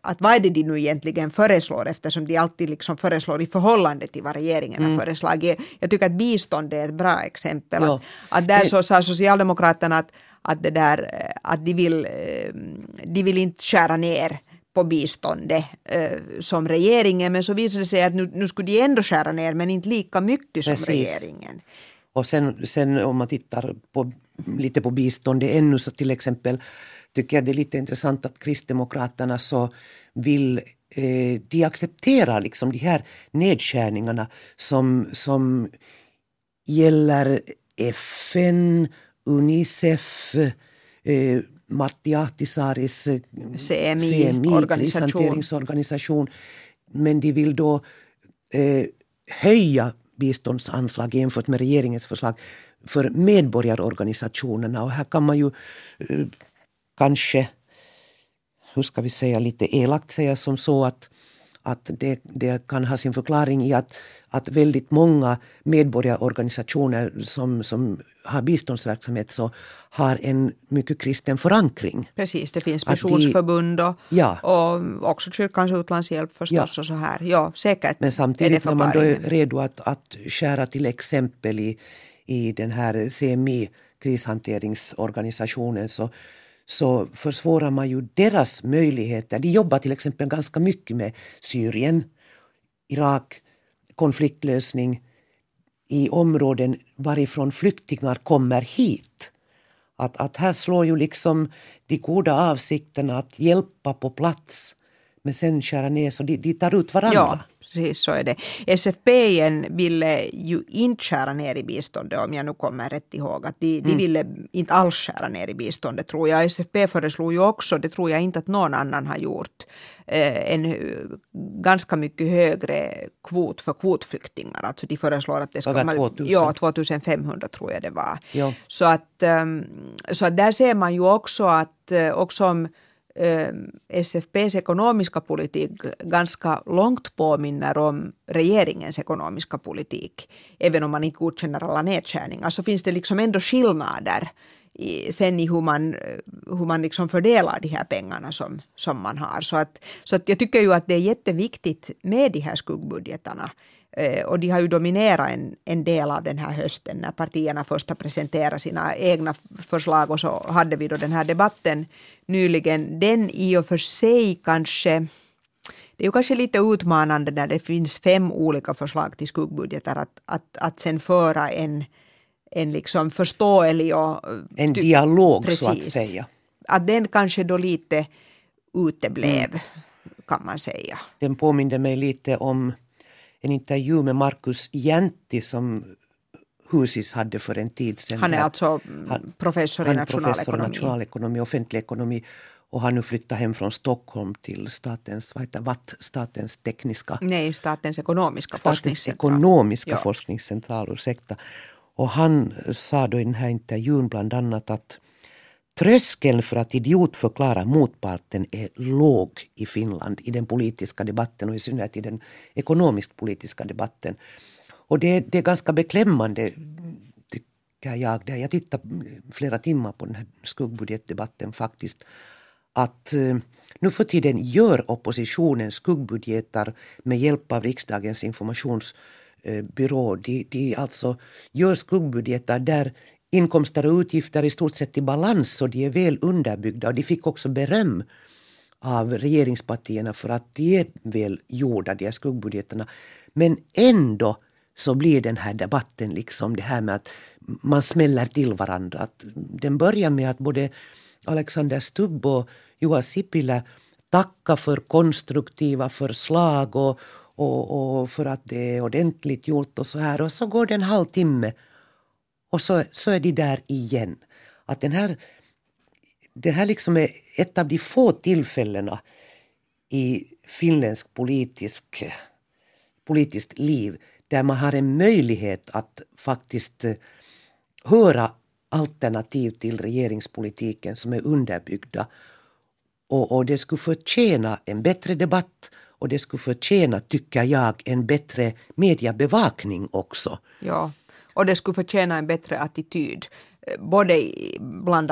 att 0.00 0.20
vad 0.20 0.34
är 0.34 0.40
det 0.40 0.50
de 0.50 0.62
nu 0.62 0.78
egentligen 0.78 1.30
föreslår 1.30 1.88
eftersom 1.88 2.26
de 2.26 2.36
alltid 2.36 2.70
liksom 2.70 2.96
föreslår 2.96 3.42
i 3.42 3.46
förhållande 3.46 4.06
till 4.06 4.22
vad 4.22 4.34
regeringen 4.34 4.82
mm. 4.82 4.92
har 4.92 4.98
föreslagit. 5.00 5.58
Jag 5.80 5.90
tycker 5.90 6.06
att 6.06 6.12
bistånd 6.12 6.74
är 6.74 6.84
ett 6.84 6.94
bra 6.94 7.20
exempel. 7.22 7.82
Att, 7.82 8.02
att 8.28 8.48
där 8.48 8.64
så 8.64 8.82
sa 8.82 9.02
Socialdemokraterna 9.02 9.98
att, 9.98 10.12
att, 10.42 10.62
det 10.62 10.70
där, 10.70 11.30
att 11.42 11.64
de, 11.64 11.74
vill, 11.74 12.04
eh, 12.04 12.54
de 13.04 13.22
vill 13.22 13.38
inte 13.38 13.62
skära 13.62 13.96
ner 13.96 14.38
på 14.74 14.84
biståndet 14.84 15.64
eh, 15.84 16.18
som 16.40 16.68
regeringen 16.68 17.32
men 17.32 17.42
så 17.42 17.54
visade 17.54 17.82
det 17.82 17.86
sig 17.86 18.02
att 18.02 18.14
nu, 18.14 18.30
nu 18.34 18.48
skulle 18.48 18.66
de 18.66 18.80
ändå 18.80 19.02
skära 19.02 19.32
ner 19.32 19.54
men 19.54 19.70
inte 19.70 19.88
lika 19.88 20.20
mycket 20.20 20.64
som 20.64 20.74
Precis. 20.74 21.20
regeringen. 21.20 21.60
Och 22.12 22.26
sen, 22.26 22.66
sen 22.66 22.98
om 23.04 23.16
man 23.16 23.28
tittar 23.28 23.74
på, 23.92 24.12
lite 24.46 24.80
på 24.80 24.90
biståndet 24.90 25.50
ännu 25.50 25.78
så 25.78 25.90
till 25.90 26.10
exempel 26.10 26.60
tycker 27.14 27.36
jag 27.36 27.44
det 27.44 27.50
är 27.50 27.54
lite 27.54 27.78
intressant 27.78 28.26
att 28.26 28.38
Kristdemokraterna 28.38 29.38
så 29.38 29.74
vill 30.14 30.60
eh, 30.94 31.40
de 31.48 31.64
accepterar 31.64 32.40
liksom 32.40 32.72
de 32.72 32.78
här 32.78 33.04
nedskärningarna 33.30 34.26
som, 34.56 35.08
som 35.12 35.68
gäller 36.66 37.40
FN, 37.76 38.88
Unicef, 39.26 40.34
eh, 41.02 41.40
Martti 41.66 42.14
Ahtisaaris 42.14 43.08
CMI, 43.68 44.32
CMI 44.32 44.66
krishanteringsorganisation. 44.76 46.26
Men 46.92 47.20
de 47.20 47.32
vill 47.32 47.56
då 47.56 47.74
eh, 48.54 48.86
höja 49.30 49.92
biståndsanslag 50.16 51.14
jämfört 51.14 51.46
med 51.46 51.58
regeringens 51.58 52.06
förslag 52.06 52.34
för 52.84 53.10
medborgarorganisationerna. 53.10 54.82
Och 54.82 54.90
här 54.90 55.04
kan 55.04 55.22
man 55.22 55.38
ju 55.38 55.50
eh, 55.98 56.26
kanske, 56.98 57.48
hur 58.74 58.82
ska 58.82 59.02
vi 59.02 59.10
säga, 59.10 59.38
lite 59.38 59.76
elakt 59.76 60.10
säga 60.10 60.36
som 60.36 60.56
så 60.56 60.84
att, 60.84 61.10
att 61.62 61.90
det, 61.98 62.20
det 62.22 62.66
kan 62.66 62.84
ha 62.84 62.96
sin 62.96 63.12
förklaring 63.12 63.62
i 63.62 63.72
att, 63.72 63.94
att 64.28 64.48
väldigt 64.48 64.90
många 64.90 65.38
medborgarorganisationer 65.62 67.12
som, 67.22 67.64
som 67.64 68.00
har 68.24 68.42
biståndsverksamhet 68.42 69.30
så 69.30 69.50
har 69.90 70.18
en 70.22 70.52
mycket 70.68 71.00
kristen 71.00 71.38
förankring. 71.38 72.10
Precis, 72.14 72.52
det 72.52 72.60
finns 72.60 72.86
missionsförbund 72.86 73.80
och, 73.80 73.94
ja. 74.08 74.38
och 74.42 75.10
också 75.10 75.30
kyrkans 75.30 75.72
utlandshjälp 75.72 76.32
förstås 76.32 76.76
ja. 76.76 76.80
och 76.80 76.86
så 76.86 76.94
här. 76.94 77.22
Ja, 77.22 77.52
säkert 77.54 78.00
Men 78.00 78.12
samtidigt 78.12 78.64
när 78.64 78.74
man 78.74 78.90
då 78.92 79.00
är 79.00 79.14
redo 79.14 79.58
att, 79.58 79.80
att 79.80 80.16
skära 80.28 80.66
till 80.66 80.86
exempel 80.86 81.60
i, 81.60 81.78
i 82.26 82.52
den 82.52 82.70
här 82.70 83.08
CMI 83.08 83.70
krishanteringsorganisationen 83.98 85.88
så, 85.88 86.10
så 86.66 87.06
försvårar 87.14 87.70
man 87.70 87.88
ju 87.88 88.00
deras 88.14 88.62
möjligheter. 88.62 89.38
De 89.38 89.48
jobbar 89.48 89.78
till 89.78 89.92
exempel 89.92 90.28
ganska 90.28 90.60
mycket 90.60 90.96
med 90.96 91.12
Syrien, 91.40 92.04
Irak, 92.88 93.40
konfliktlösning 93.94 95.02
i 95.88 96.08
områden 96.08 96.76
varifrån 96.96 97.52
flyktingar 97.52 98.14
kommer 98.14 98.60
hit. 98.62 99.32
Att, 99.96 100.16
att 100.16 100.36
här 100.36 100.52
slår 100.52 100.86
ju 100.86 100.96
liksom 100.96 101.52
de 101.86 101.96
goda 101.96 102.50
avsikterna 102.50 103.18
att 103.18 103.38
hjälpa 103.38 103.94
på 103.94 104.10
plats 104.10 104.74
men 105.22 105.34
sen 105.34 105.62
skära 105.62 105.88
ner 105.88 106.10
så 106.10 106.22
de, 106.22 106.36
de 106.36 106.54
tar 106.54 106.74
ut 106.74 106.94
varandra. 106.94 107.18
Ja, 107.18 107.38
precis 107.74 107.98
så 107.98 108.12
är 108.12 108.24
det. 108.24 108.36
SFP 108.66 109.10
ville 109.70 110.24
ju 110.32 110.62
inte 110.68 111.04
skära 111.04 111.32
ner 111.32 111.54
i 111.54 111.62
biståndet 111.62 112.20
om 112.20 112.34
jag 112.34 112.46
nu 112.46 112.54
kommer 112.54 112.88
rätt 112.88 113.14
ihåg. 113.14 113.46
Att 113.46 113.56
de, 113.58 113.78
mm. 113.78 113.90
de 113.90 113.96
ville 113.96 114.26
inte 114.52 114.72
alls 114.72 114.94
skära 114.94 115.28
ner 115.28 115.50
i 115.50 115.54
biståndet 115.54 116.08
tror 116.08 116.28
jag. 116.28 116.44
SFP 116.44 116.86
föreslog 116.86 117.32
ju 117.32 117.40
också, 117.40 117.78
det 117.78 117.88
tror 117.88 118.10
jag 118.10 118.20
inte 118.20 118.38
att 118.38 118.46
någon 118.46 118.74
annan 118.74 119.06
har 119.06 119.16
gjort, 119.16 119.66
eh, 120.06 120.52
en 120.54 120.74
ganska 121.62 121.96
mycket 121.96 122.28
högre 122.30 122.94
kvot 123.28 123.60
för 123.60 123.72
kvotflyktingar. 123.72 124.62
Alltså 124.62 124.86
de 124.86 124.96
föreslår 124.96 125.40
att 125.40 125.52
det 125.52 125.62
ska 125.62 125.72
vara 125.72 125.94
2000. 125.94 126.26
Ja, 126.26 126.52
2500 126.52 127.48
tror 127.48 127.72
jag 127.72 127.82
det 127.82 127.90
var. 127.90 128.18
Så, 128.68 128.84
att, 128.84 129.22
um, 129.42 129.64
så 130.10 130.26
att 130.26 130.36
där 130.36 130.52
ser 130.52 130.74
man 130.74 130.94
ju 130.94 131.00
också 131.00 131.44
att 131.44 131.92
uh, 131.92 132.10
också 132.10 132.46
om 132.46 132.64
Eh, 132.64 132.68
SFPs 133.88 134.54
ekonomiska 134.54 135.20
politik 135.20 135.70
ganska 135.98 136.62
långt 136.66 137.16
påminner 137.16 137.78
om 137.78 138.12
regeringens 138.26 138.98
ekonomiska 138.98 139.58
politik. 139.58 140.28
Även 140.58 140.82
om 140.82 140.90
man 140.90 141.04
inte 141.04 141.16
godkänner 141.18 141.64
alla 141.64 141.82
nedskärningar 141.82 142.50
så 142.50 142.62
finns 142.62 142.82
det 142.82 142.92
liksom 142.92 143.18
ändå 143.18 143.40
skillnader 143.40 144.28
i, 144.74 145.12
sen 145.12 145.40
i 145.40 145.48
hur 145.48 145.60
man, 145.60 145.94
hur 146.46 146.66
man 146.66 146.82
liksom 146.82 147.08
fördelar 147.08 147.58
de 147.62 147.68
här 147.68 147.84
pengarna 147.84 148.32
som, 148.32 148.62
som 148.76 149.02
man 149.02 149.18
har. 149.18 149.40
Så, 149.40 149.56
att, 149.56 149.84
så 150.04 150.16
att 150.16 150.28
jag 150.28 150.38
tycker 150.38 150.60
ju 150.60 150.74
att 150.74 150.86
det 150.86 150.94
är 150.94 150.98
jätteviktigt 150.98 151.90
med 152.02 152.32
de 152.32 152.40
här 152.40 152.56
skuggbudgetarna. 152.56 153.50
Eh, 153.96 154.24
och 154.24 154.40
de 154.40 154.48
har 154.48 154.60
ju 154.60 154.68
dominerat 154.68 155.30
en, 155.30 155.56
en 155.64 155.84
del 155.84 156.10
av 156.10 156.22
den 156.22 156.38
här 156.38 156.52
hösten 156.52 156.96
när 156.96 157.12
partierna 157.12 157.64
först 157.64 157.88
har 157.88 157.96
presenterat 157.96 158.62
sina 158.62 158.96
egna 158.96 159.34
förslag 159.58 160.10
och 160.10 160.20
så 160.20 160.46
hade 160.48 160.76
vi 160.76 160.88
då 160.88 160.96
den 160.96 161.12
här 161.12 161.24
debatten 161.24 161.86
nyligen. 162.26 163.00
Den 163.00 163.30
i 163.30 163.56
och 163.56 163.66
för 163.66 163.78
sig 163.78 164.40
kanske 164.44 165.06
det 165.96 166.04
är 166.04 166.08
ju 166.08 166.12
kanske 166.12 166.34
lite 166.34 166.58
utmanande 166.58 167.30
när 167.30 167.46
det 167.46 167.58
finns 167.58 167.98
fem 167.98 168.32
olika 168.32 168.74
förslag 168.74 169.16
till 169.16 169.26
skuggbudgetar 169.26 169.96
att, 169.96 170.20
att, 170.24 170.56
att 170.58 170.80
sen 170.80 171.00
föra 171.00 171.50
en, 171.50 171.84
en 172.50 172.72
liksom 172.72 173.10
förståelig 173.10 173.96
och... 173.96 174.20
En 174.56 174.72
dialog 174.72 175.44
precis, 175.44 175.64
så 175.64 175.70
att 175.70 175.82
säga. 175.82 176.26
Att 176.68 176.86
den 176.86 177.08
kanske 177.08 177.44
då 177.44 177.56
lite 177.56 178.06
uteblev 178.74 179.50
mm. 179.50 179.60
kan 180.26 180.44
man 180.44 180.58
säga. 180.58 180.98
Den 181.18 181.36
påminde 181.36 181.78
mig 181.78 181.96
lite 181.96 182.36
om 182.36 182.72
en 183.42 183.52
intervju 183.52 184.02
med 184.02 184.16
Markus 184.16 184.68
Jäntti 184.72 185.40
som 185.40 185.84
Husis 186.70 187.12
hade 187.12 187.38
för 187.38 187.58
en 187.58 187.70
tid 187.70 187.98
sedan. 187.98 188.18
Han 188.18 188.34
är 188.34 188.38
alltså 188.38 188.80
han, 189.08 189.32
professor 189.38 189.88
i 189.88 189.94
nationalekonomi. 189.94 190.34
Professor 190.34 190.54
i 190.54 190.68
nationalekonomi 190.68 191.40
offentlig 191.40 191.78
ekonomi 191.78 192.24
och 192.70 192.80
har 192.80 192.90
nu 192.90 193.02
flyttat 193.02 193.38
hem 193.38 193.54
från 193.54 193.72
Stockholm 193.72 194.34
till 194.34 194.68
statens, 194.68 195.34
vad 195.34 195.42
heter 195.42 195.60
Watt, 195.60 195.94
statens 195.98 196.56
tekniska... 196.56 197.18
Nej, 197.20 197.52
statens 197.52 197.98
ekonomiska 197.98 198.56
statens 198.56 198.78
forskningscentral. 198.78 199.32
ekonomiska 199.32 199.90
ja. 199.90 199.96
forskningscentral, 199.96 200.92
ursäkta. 200.92 201.36
Och 201.94 202.08
han 202.08 202.54
sa 202.72 203.08
då 203.08 203.20
i 203.20 203.24
den 203.24 203.34
här 203.34 203.48
intervjun 203.48 204.08
bland 204.08 204.34
annat 204.34 204.70
att 204.70 204.98
Tröskeln 205.74 206.42
för 206.42 206.56
att 206.56 206.74
idiotförklara 206.74 207.64
motparten 207.64 208.46
är 208.50 208.68
låg 208.74 209.30
i 209.54 209.66
Finland 209.66 210.20
i 210.24 210.30
den 210.30 210.46
politiska 210.46 211.04
debatten 211.04 211.48
och 211.48 211.56
i 211.56 211.58
synnerhet 211.58 211.96
i 211.96 212.00
den 212.00 212.20
ekonomiskt 212.54 213.16
politiska 213.16 213.64
debatten. 213.64 214.16
Och 214.70 214.98
det, 214.98 215.20
det 215.20 215.38
är 215.38 215.42
ganska 215.42 215.72
beklämmande 215.72 216.50
tycker 217.30 217.94
jag. 217.94 218.28
Jag 218.28 218.50
tittade 218.50 218.82
flera 219.32 219.58
timmar 219.58 219.92
på 219.92 220.06
den 220.06 220.14
här 220.14 220.26
skuggbudgetdebatten 220.44 221.52
faktiskt. 221.52 222.04
Att 222.72 223.12
eh, 223.12 223.36
nu 223.80 223.90
för 223.90 224.04
tiden 224.04 224.38
gör 224.38 224.90
oppositionen 224.90 225.72
skuggbudgetar 225.72 226.74
med 227.02 227.18
hjälp 227.18 227.52
av 227.52 227.62
riksdagens 227.62 228.24
informationsbyrå. 228.24 230.16
De, 230.16 230.46
de 230.50 230.74
alltså 230.74 231.16
gör 231.52 231.74
skuggbudgetar 231.74 232.58
där 232.58 232.92
inkomster 233.32 233.86
och 233.86 233.98
utgifter 233.98 234.42
i 234.42 234.50
stort 234.50 234.74
sett 234.74 234.98
i 234.98 235.00
balans 235.00 235.62
och 235.62 235.70
de 235.70 235.84
är 235.84 235.90
väl 235.90 236.18
underbyggda. 236.22 236.88
Och 236.88 236.94
de 236.94 237.02
fick 237.02 237.26
också 237.26 237.48
beröm 237.48 238.02
av 238.78 239.18
regeringspartierna 239.18 240.12
för 240.12 240.28
att 240.28 240.54
de 240.54 240.78
är 240.78 240.86
väl 241.02 241.40
gjorda, 241.48 241.94
de 241.94 242.04
här 242.04 242.12
skuggbudgeterna. 242.12 242.86
Men 243.32 243.56
ändå 243.72 244.36
så 244.76 244.94
blir 244.94 245.20
den 245.20 245.36
här 245.36 245.54
debatten 245.54 246.10
liksom 246.10 246.56
det 246.56 246.62
här 246.62 246.80
med 246.80 246.94
att 246.94 247.08
man 247.62 247.82
smäller 247.82 248.26
till 248.26 248.54
varandra. 248.54 248.98
Att 248.98 249.24
den 249.34 249.78
börjar 249.78 250.10
med 250.10 250.30
att 250.30 250.38
både 250.38 250.70
Alexander 251.24 251.80
Stubb 251.80 252.26
och 252.26 252.48
Juha 252.80 253.02
Sipilä 253.02 253.62
tackar 254.10 254.56
för 254.56 254.76
konstruktiva 254.76 255.88
förslag 255.88 256.76
och, 256.76 257.00
och, 257.34 258.00
och, 258.00 258.10
för 258.10 258.24
att 258.24 258.40
det 258.44 258.76
är 258.76 258.80
ordentligt 258.80 259.48
gjort 259.48 259.78
och 259.78 259.86
så 259.86 259.98
här. 259.98 260.20
Och 260.20 260.32
så 260.32 260.46
går 260.46 260.66
det 260.66 260.74
en 260.74 260.82
halvtimme 260.82 261.52
och 262.52 262.62
så, 262.62 262.84
så 262.92 263.10
är 263.10 263.20
de 263.20 263.32
där 263.32 263.60
igen. 263.66 264.16
Att 264.66 264.80
den 264.80 264.92
här, 264.92 265.16
det 266.34 266.50
här 266.50 266.66
liksom 266.66 266.96
är 266.96 267.10
ett 267.36 267.58
av 267.58 267.68
de 267.68 267.78
få 267.78 268.12
tillfällena 268.12 269.00
i 269.88 270.24
finländsk 270.46 271.14
politisk, 271.14 272.04
politiskt 273.04 273.58
liv 273.58 273.96
där 274.28 274.42
man 274.42 274.56
har 274.56 274.72
en 274.72 274.96
möjlighet 274.96 275.70
att 275.72 276.02
faktiskt 276.16 276.84
eh, 276.84 276.94
höra 277.84 278.32
alternativ 278.68 279.50
till 279.50 279.78
regeringspolitiken 279.78 280.96
som 280.96 281.12
är 281.12 281.26
underbyggda. 281.26 282.06
Och, 283.08 283.32
och 283.32 283.46
det 283.46 283.58
skulle 283.58 283.78
förtjäna 283.78 284.58
en 284.64 284.82
bättre 284.82 285.14
debatt 285.14 285.70
och 285.74 286.08
det 286.08 286.18
skulle 286.18 286.40
förtjäna, 286.40 287.00
tycker 287.00 287.42
jag, 287.42 287.82
en 287.84 288.06
bättre 288.06 288.52
mediebevakning 288.74 289.88
också. 289.92 290.38
Ja, 290.60 290.92
och 291.34 291.46
det 291.46 291.56
skulle 291.56 291.74
förtjäna 291.74 292.18
en 292.18 292.26
bättre 292.26 292.58
attityd 292.58 293.26
eh, 293.66 293.80
både 293.80 294.32
bland 294.60 295.10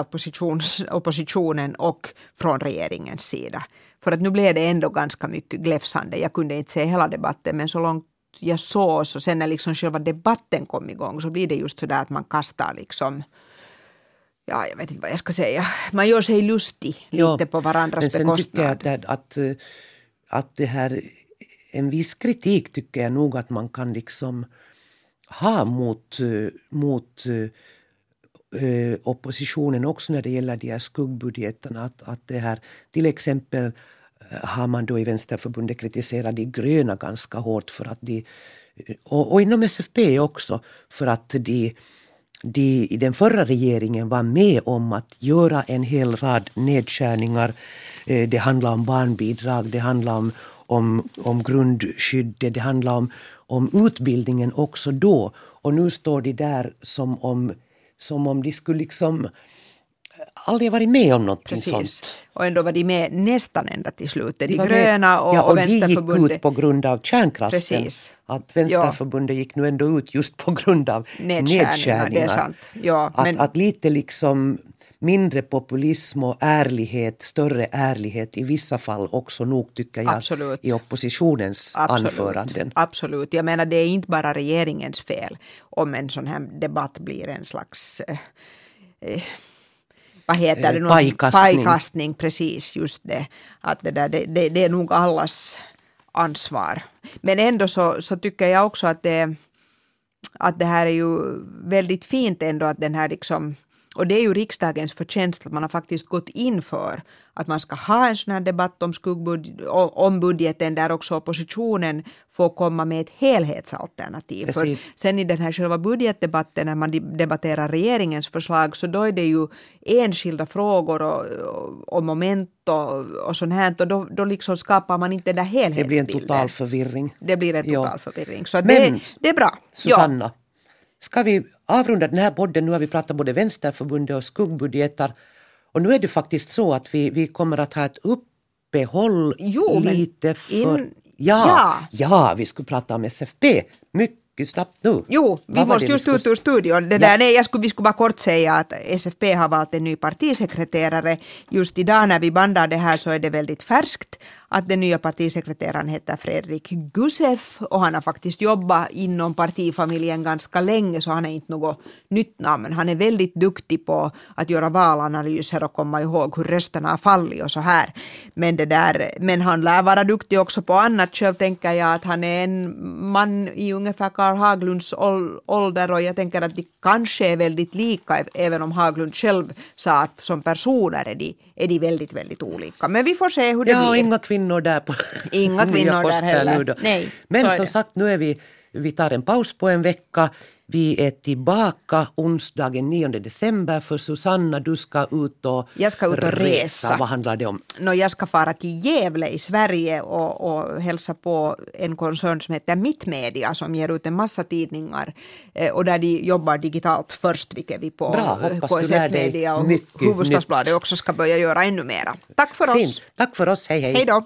oppositionen 0.91 1.75
och 1.75 2.09
från 2.41 2.61
regeringens 2.61 3.23
sida. 3.23 3.65
För 4.05 4.13
att 4.13 4.21
nu 4.21 4.31
blev 4.31 4.55
det 4.55 4.67
ändå 4.67 4.89
ganska 4.89 5.29
mycket 5.29 5.61
gläfsande. 5.61 6.17
Jag 6.17 6.33
kunde 6.33 6.55
inte 6.55 6.73
se 6.73 6.85
hela 6.85 7.09
debatten 7.09 7.57
men 7.57 7.69
så 7.69 7.79
långt 7.79 8.07
jag 8.39 8.61
såg 8.61 9.07
så 9.07 9.21
sen 9.21 9.39
när 9.39 9.47
liksom 9.47 9.75
själva 9.75 9.99
debatten 9.99 10.67
kom 10.67 10.91
igång 10.91 11.21
så 11.21 11.31
blir 11.31 11.47
det 11.47 11.55
just 11.55 11.81
så 11.81 11.87
där 11.87 12.03
att 12.03 12.11
man 12.11 12.25
kastar 12.25 12.75
liksom 12.75 13.23
ja, 14.51 14.67
jag 14.67 14.77
vet 14.77 14.91
inte 14.91 15.03
vad 15.03 15.11
jag 15.11 15.19
ska 15.19 15.33
säga. 15.33 15.67
Man 15.93 16.09
gör 16.09 16.23
sig 16.23 16.43
lustig 16.43 17.09
lite 17.11 17.23
ja, 17.23 17.47
på 17.51 17.61
varandras 17.61 18.15
men 18.15 18.27
bekostnad. 18.27 18.39
Sen 18.39 18.79
tycker 18.79 18.91
jag 18.91 19.05
att, 19.05 19.05
att, 19.05 19.59
att 20.29 20.57
det 20.57 20.67
här, 20.67 21.01
en 21.73 21.91
viss 21.91 22.15
kritik 22.15 22.73
tycker 22.73 23.03
jag 23.03 23.13
nog 23.13 23.37
att 23.37 23.51
man 23.51 23.69
kan 23.69 23.93
liksom 23.93 24.47
ha 25.31 25.65
mot, 25.65 26.21
eh, 26.21 26.49
mot 26.69 27.27
eh, 27.27 28.63
eh, 28.63 28.99
oppositionen 29.03 29.85
också 29.85 30.13
när 30.13 30.23
det 30.23 30.31
gäller 30.31 30.57
de 30.57 30.71
här 30.71 30.79
skuggbudgeterna. 30.79 31.85
Att, 31.85 32.03
att 32.03 32.21
det 32.27 32.39
här, 32.39 32.61
till 32.91 33.07
exempel 33.07 33.73
har 34.43 34.67
man 34.67 34.87
då 34.87 34.99
i 34.99 35.05
Vänsterförbundet 35.05 35.79
kritiserat 35.79 36.37
de 36.37 36.45
gröna 36.45 36.97
ganska 36.97 37.39
hårt 37.39 37.71
för 37.71 37.85
att 37.85 37.99
de, 38.01 38.25
och, 39.03 39.33
och 39.33 39.43
inom 39.43 39.63
SFP 39.63 40.19
också, 40.19 40.61
för 40.89 41.07
att 41.07 41.29
de 41.29 41.75
de 42.43 42.87
i 42.91 42.97
den 42.97 43.15
förra 43.15 43.45
regeringen 43.45 44.09
var 44.09 44.23
med 44.23 44.61
om 44.65 44.93
att 44.93 45.17
göra 45.19 45.63
en 45.63 45.83
hel 45.83 46.17
rad 46.17 46.51
nedskärningar. 46.55 47.53
Det 48.05 48.37
handlar 48.37 48.73
om 48.73 48.85
barnbidrag, 48.85 49.67
det 49.67 49.79
handlar 49.79 50.15
om, 50.15 50.33
om, 50.67 51.09
om 51.19 51.43
grundskyddet, 51.43 52.55
det 52.55 52.61
handlar 52.61 52.93
om, 52.93 53.11
om 53.51 53.87
utbildningen 53.87 54.53
också 54.55 54.91
då. 54.91 55.33
Och 55.37 55.75
nu 55.75 55.91
står 55.91 56.23
de 56.23 56.33
där 56.33 56.73
som 56.83 57.25
om, 57.25 57.53
som 57.99 58.27
om 58.27 58.43
de 58.43 58.53
skulle 58.53 58.79
liksom 58.79 59.29
aldrig 60.35 60.73
varit 60.73 60.89
med 60.89 61.15
om 61.15 61.27
något 61.27 61.63
sånt. 61.63 62.25
Och 62.33 62.47
ändå 62.47 62.63
var 62.63 62.73
de 62.73 62.85
med 62.85 63.13
nästan 63.13 63.69
ända 63.69 63.91
till 63.91 64.09
slutet. 64.09 64.49
De, 64.49 64.57
de 64.57 64.67
gröna 64.67 65.21
och, 65.21 65.35
ja, 65.35 65.43
och, 65.43 65.51
och 65.51 65.59
Vänsterförbundet. 65.59 66.17
de 66.17 66.23
gick 66.23 66.37
ut 66.37 66.43
på 66.43 66.51
grund 66.51 66.87
av 66.87 66.99
kärnkraften. 67.03 67.61
Precis. 67.61 68.13
Att 68.27 68.57
Vänsterförbundet 68.57 69.37
ja. 69.37 69.39
gick 69.39 69.57
nu 69.57 69.69
ändå 69.69 69.99
ut 69.99 70.15
just 70.15 70.37
på 70.37 70.51
grund 70.51 70.89
av 70.89 71.09
nedskärningar. 71.19 71.67
nedskärningar. 71.67 72.11
Det 72.11 72.21
är 72.21 72.29
sant. 72.29 72.57
Ja, 72.83 73.13
att, 73.15 73.25
men... 73.25 73.41
att 73.41 73.57
lite 73.57 73.91
liksom 73.91 74.59
mindre 75.01 75.43
populism 75.43 76.25
och 76.25 76.37
ärlighet, 76.41 77.23
större 77.23 77.69
ärlighet 77.73 78.37
i 78.37 78.45
vissa 78.45 78.79
fall 78.79 79.09
också 79.13 79.45
nog 79.45 79.75
tycker 79.75 80.03
jag 80.03 80.15
Absolut. 80.15 80.61
i 80.63 80.73
oppositionens 80.73 81.75
Absolut. 81.77 82.13
anföranden. 82.13 82.73
Absolut, 82.75 83.35
jag 83.35 83.45
menar 83.45 83.67
det 83.67 83.77
är 83.77 83.87
inte 83.87 84.09
bara 84.09 84.33
regeringens 84.33 85.01
fel 85.01 85.39
om 85.61 85.95
en 85.95 86.11
sån 86.11 86.27
här 86.27 86.41
debatt 86.41 86.99
blir 86.99 87.29
en 87.29 87.45
slags 87.45 88.01
eh, 88.01 88.19
eh 89.01 89.23
vad 90.27 90.37
heter 90.37 90.81
det? 90.81 90.89
Pajkastning. 90.89 91.43
Pajkastning, 91.43 92.15
precis 92.15 92.77
just 92.77 93.01
det. 93.03 93.27
Att 93.61 93.79
det, 93.83 93.91
där, 93.91 94.09
det, 94.09 94.25
det, 94.25 94.49
det 94.49 94.65
är 94.65 94.69
nog 94.69 94.93
allas 94.93 95.59
ansvar. 96.13 96.83
Men 97.21 97.39
ändå 97.39 97.69
så, 97.69 98.03
så 98.03 98.17
tycker 98.17 98.49
jag 98.49 98.67
också 98.67 98.87
att 98.87 99.03
det, 99.03 99.35
att 100.33 100.59
det 100.59 100.65
här 100.65 100.87
är 100.87 100.91
ju 100.91 101.19
väldigt 101.65 102.05
fint 102.05 102.43
ändå 102.43 102.67
att 102.67 102.81
den 102.81 102.95
här 102.95 103.09
liksom 103.09 103.57
och 103.95 104.07
det 104.07 104.15
är 104.15 104.23
ju 104.23 104.35
riksdagens 104.35 104.93
förtjänst 104.93 105.47
att 105.47 105.53
man 105.53 105.63
har 105.63 105.69
faktiskt 105.69 106.07
gått 106.07 106.29
in 106.29 106.63
för 106.63 107.03
att 107.35 107.47
man 107.47 107.61
ska 107.61 107.75
ha 107.75 108.09
en 108.09 108.17
sån 108.17 108.35
här 108.35 108.41
debatt 108.41 108.83
om, 108.83 108.93
skuggbud 108.93 109.61
om 109.93 110.21
budgeten 110.21 110.75
där 110.75 110.93
också 110.93 111.15
oppositionen 111.15 112.05
får 112.29 112.49
komma 112.49 112.85
med 112.85 113.01
ett 113.01 113.11
helhetsalternativ. 113.19 114.47
Precis. 114.47 114.85
För 114.85 114.93
sen 114.97 115.19
i 115.19 115.25
den 115.25 115.39
här 115.39 115.53
själva 115.53 115.79
budgetdebatten 115.79 116.67
när 116.67 116.75
man 116.75 116.91
debatterar 117.17 117.69
regeringens 117.69 118.29
förslag 118.29 118.77
så 118.77 118.87
då 118.87 119.03
är 119.03 119.13
det 119.13 119.27
ju 119.27 119.47
enskilda 119.87 120.47
frågor 120.47 121.03
och, 121.03 121.27
och, 121.27 121.95
och 121.95 122.05
moment 122.05 122.51
och, 122.69 123.07
och 123.29 123.37
sånt 123.37 123.53
här 123.53 123.75
och 123.79 123.89
då, 123.89 124.05
då 124.11 124.25
liksom 124.25 124.57
skapar 124.57 124.99
man 124.99 125.13
inte 125.13 125.33
den 125.33 125.37
där 125.37 125.43
helhetsbilden. 125.43 126.07
Det 126.07 126.13
blir 126.13 126.17
en 126.17 126.29
total 126.29 126.49
förvirring. 126.49 127.17
Det 127.21 127.37
blir 127.37 127.55
en 127.55 127.65
total 127.65 127.89
ja. 127.93 127.99
förvirring. 127.99 128.47
Så 128.47 128.57
Men, 128.57 128.67
det, 128.67 129.01
det 129.21 129.29
är 129.29 129.35
bra. 129.35 129.59
Susanna, 129.73 130.25
ja. 130.25 130.31
ska 130.99 131.23
vi 131.23 131.43
avrunda 131.71 132.09
den 132.09 132.19
här 132.19 132.31
podden? 132.31 132.67
Nu 132.67 132.73
har 132.73 132.79
vi 132.79 132.87
pratat 132.87 133.17
både 133.17 133.33
Vänsterförbundet 133.33 134.17
och 134.17 134.25
skuggbudgetar. 134.25 135.13
Och 135.73 135.83
nu 135.83 135.95
är 135.95 135.99
det 135.99 136.09
faktiskt 136.09 136.51
så 136.51 136.75
att 136.75 136.95
vi, 136.95 137.11
vi 137.11 137.27
kommer 137.27 137.61
att 137.61 137.75
ha 137.75 137.85
ett 137.85 137.99
uppehåll 138.03 139.35
jo, 139.39 139.81
lite 139.81 140.35
för... 140.35 140.79
In, 140.79 140.95
ja, 141.17 141.47
ja, 141.47 141.75
ja, 141.91 142.35
vi 142.37 142.47
skulle 142.47 142.67
prata 142.67 142.95
om 142.95 143.05
SFP. 143.05 143.63
Mycket 143.93 144.49
snabbt 144.49 144.77
nu. 144.83 145.05
Jo, 145.09 145.39
vi 145.47 145.65
måste 145.65 145.87
just 145.87 146.09
ut 146.09 146.27
ur 146.27 146.35
studion. 146.35 146.89
Det 146.89 146.95
ja. 146.95 146.99
där, 146.99 147.19
nej, 147.19 147.35
jag 147.35 147.45
skulle, 147.45 147.63
vi 147.63 147.69
skulle 147.69 147.85
bara 147.85 147.93
kort 147.93 148.21
säga 148.21 148.55
att 148.55 148.73
SFP 148.73 149.33
har 149.33 149.49
valt 149.49 149.75
en 149.75 149.85
ny 149.85 149.97
partisekreterare. 149.97 151.19
Just 151.51 151.79
idag 151.79 152.09
när 152.09 152.21
vi 152.21 152.31
bandar 152.31 152.67
det 152.67 152.77
här 152.77 152.97
så 152.97 153.11
är 153.11 153.19
det 153.19 153.31
väldigt 153.31 153.63
färskt 153.63 154.19
att 154.53 154.69
den 154.69 154.81
nya 154.81 154.99
partisekreteraren 154.99 155.89
heter 155.89 156.17
Fredrik 156.17 156.69
Gusef 156.71 157.63
och 157.63 157.81
han 157.81 157.95
har 157.95 158.01
faktiskt 158.01 158.41
jobbat 158.41 158.91
inom 158.91 159.35
partifamiljen 159.35 160.23
ganska 160.23 160.61
länge 160.61 161.01
så 161.01 161.11
han 161.11 161.27
är 161.27 161.31
inte 161.31 161.53
något 161.53 161.81
nytt 162.09 162.41
namn. 162.41 162.73
Han 162.73 162.89
är 162.89 162.95
väldigt 162.95 163.35
duktig 163.35 163.87
på 163.87 164.11
att 164.35 164.51
göra 164.51 164.69
valanalyser 164.69 165.65
och 165.65 165.73
komma 165.73 166.03
ihåg 166.03 166.37
hur 166.37 166.45
rösterna 166.45 166.89
har 166.89 166.97
fallit 166.97 167.43
och 167.43 167.51
så 167.51 167.61
här. 167.61 167.93
Men, 168.35 168.57
det 168.57 168.65
där, 168.65 169.15
men 169.21 169.41
han 169.41 169.61
lär 169.61 169.83
vara 169.83 170.05
duktig 170.05 170.41
också 170.41 170.63
på 170.63 170.75
annat. 170.75 171.17
Själv 171.17 171.35
tänker 171.35 171.73
jag 171.73 171.95
att 171.95 172.05
han 172.05 172.25
är 172.25 172.45
en 172.45 173.11
man 173.11 173.49
i 173.49 173.73
ungefär 173.73 174.11
Karl 174.11 174.37
Haglunds 174.37 174.95
ålder 175.47 175.91
och 175.91 176.03
jag 176.03 176.17
tänker 176.17 176.43
att 176.43 176.57
de 176.57 176.67
kanske 176.83 177.27
är 177.27 177.37
väldigt 177.37 177.75
lika 177.75 178.25
även 178.35 178.63
om 178.63 178.73
Haglund 178.73 179.15
själv 179.15 179.53
sa 179.77 180.03
att 180.03 180.21
som 180.21 180.43
personer 180.43 181.09
är 181.09 181.15
de, 181.15 181.35
är 181.57 181.69
de 181.69 181.79
väldigt, 181.79 182.13
väldigt 182.13 182.43
olika. 182.43 182.89
Men 182.89 183.05
vi 183.05 183.15
får 183.15 183.29
se 183.29 183.53
hur 183.53 183.65
det 183.65 183.71
ja, 183.71 183.91
blir. 183.91 184.01
Kvinnor 184.41 184.61
där 184.61 184.81
på 184.81 184.95
Inga 185.33 185.67
kvinnor 185.73 186.03
där 186.03 186.23
heller. 186.23 186.77
Nej, 186.81 187.09
Men 187.29 187.57
som 187.57 187.67
sagt, 187.67 187.91
nu 187.95 188.11
är 188.11 188.19
vi, 188.19 188.41
vi 188.73 188.93
tar 188.93 189.11
en 189.11 189.23
paus 189.23 189.53
på 189.59 189.69
en 189.69 189.83
vecka. 189.83 190.31
Vi 190.73 191.07
är 191.07 191.11
tillbaka 191.11 192.07
onsdagen 192.15 192.91
9 192.91 193.09
december 193.09 193.81
för 193.81 193.99
Susanna, 193.99 194.61
du 194.61 194.77
ska 194.77 195.07
ut 195.11 195.47
och, 195.47 195.69
jag 195.75 195.93
ska 195.93 196.07
ut 196.07 196.13
och 196.13 196.33
resa. 196.33 196.65
resa. 196.65 196.97
Vad 196.99 197.09
handlar 197.09 197.37
det 197.37 197.47
om? 197.47 197.63
No, 197.79 197.93
jag 197.93 198.11
ska 198.11 198.27
fara 198.27 198.55
till 198.55 198.87
Gävle 198.87 199.29
i 199.29 199.39
Sverige 199.39 200.01
och, 200.01 200.41
och 200.41 200.83
hälsa 200.83 201.15
på 201.15 201.57
en 201.75 201.97
koncern 201.97 202.41
som 202.41 202.55
heter 202.55 202.77
Mittmedia 202.77 203.55
som 203.55 203.75
ger 203.75 203.89
ut 203.89 204.07
en 204.07 204.15
massa 204.15 204.45
tidningar 204.45 205.15
eh, 205.55 205.73
och 205.73 205.85
där 205.85 205.99
de 205.99 206.19
jobbar 206.19 206.59
digitalt 206.59 207.13
först, 207.13 207.55
vilket 207.55 207.81
vi 207.81 207.91
på 207.91 208.11
Bra, 208.11 208.39
KSF 208.69 209.13
Media 209.13 209.57
och 209.57 209.67
Hufvudstadsbladet 210.01 210.75
också 210.75 210.97
ska 210.97 211.13
börja 211.13 211.39
göra 211.39 211.65
ännu 211.65 211.85
mera. 211.85 212.17
Tack 212.35 212.55
för 212.55 212.67
Fint. 212.67 212.89
oss. 212.89 213.03
Tack 213.17 213.37
för 213.37 213.49
oss, 213.49 213.69
hej 213.69 213.81
hej. 213.81 213.93
Hej 213.93 214.05
då. 214.05 214.25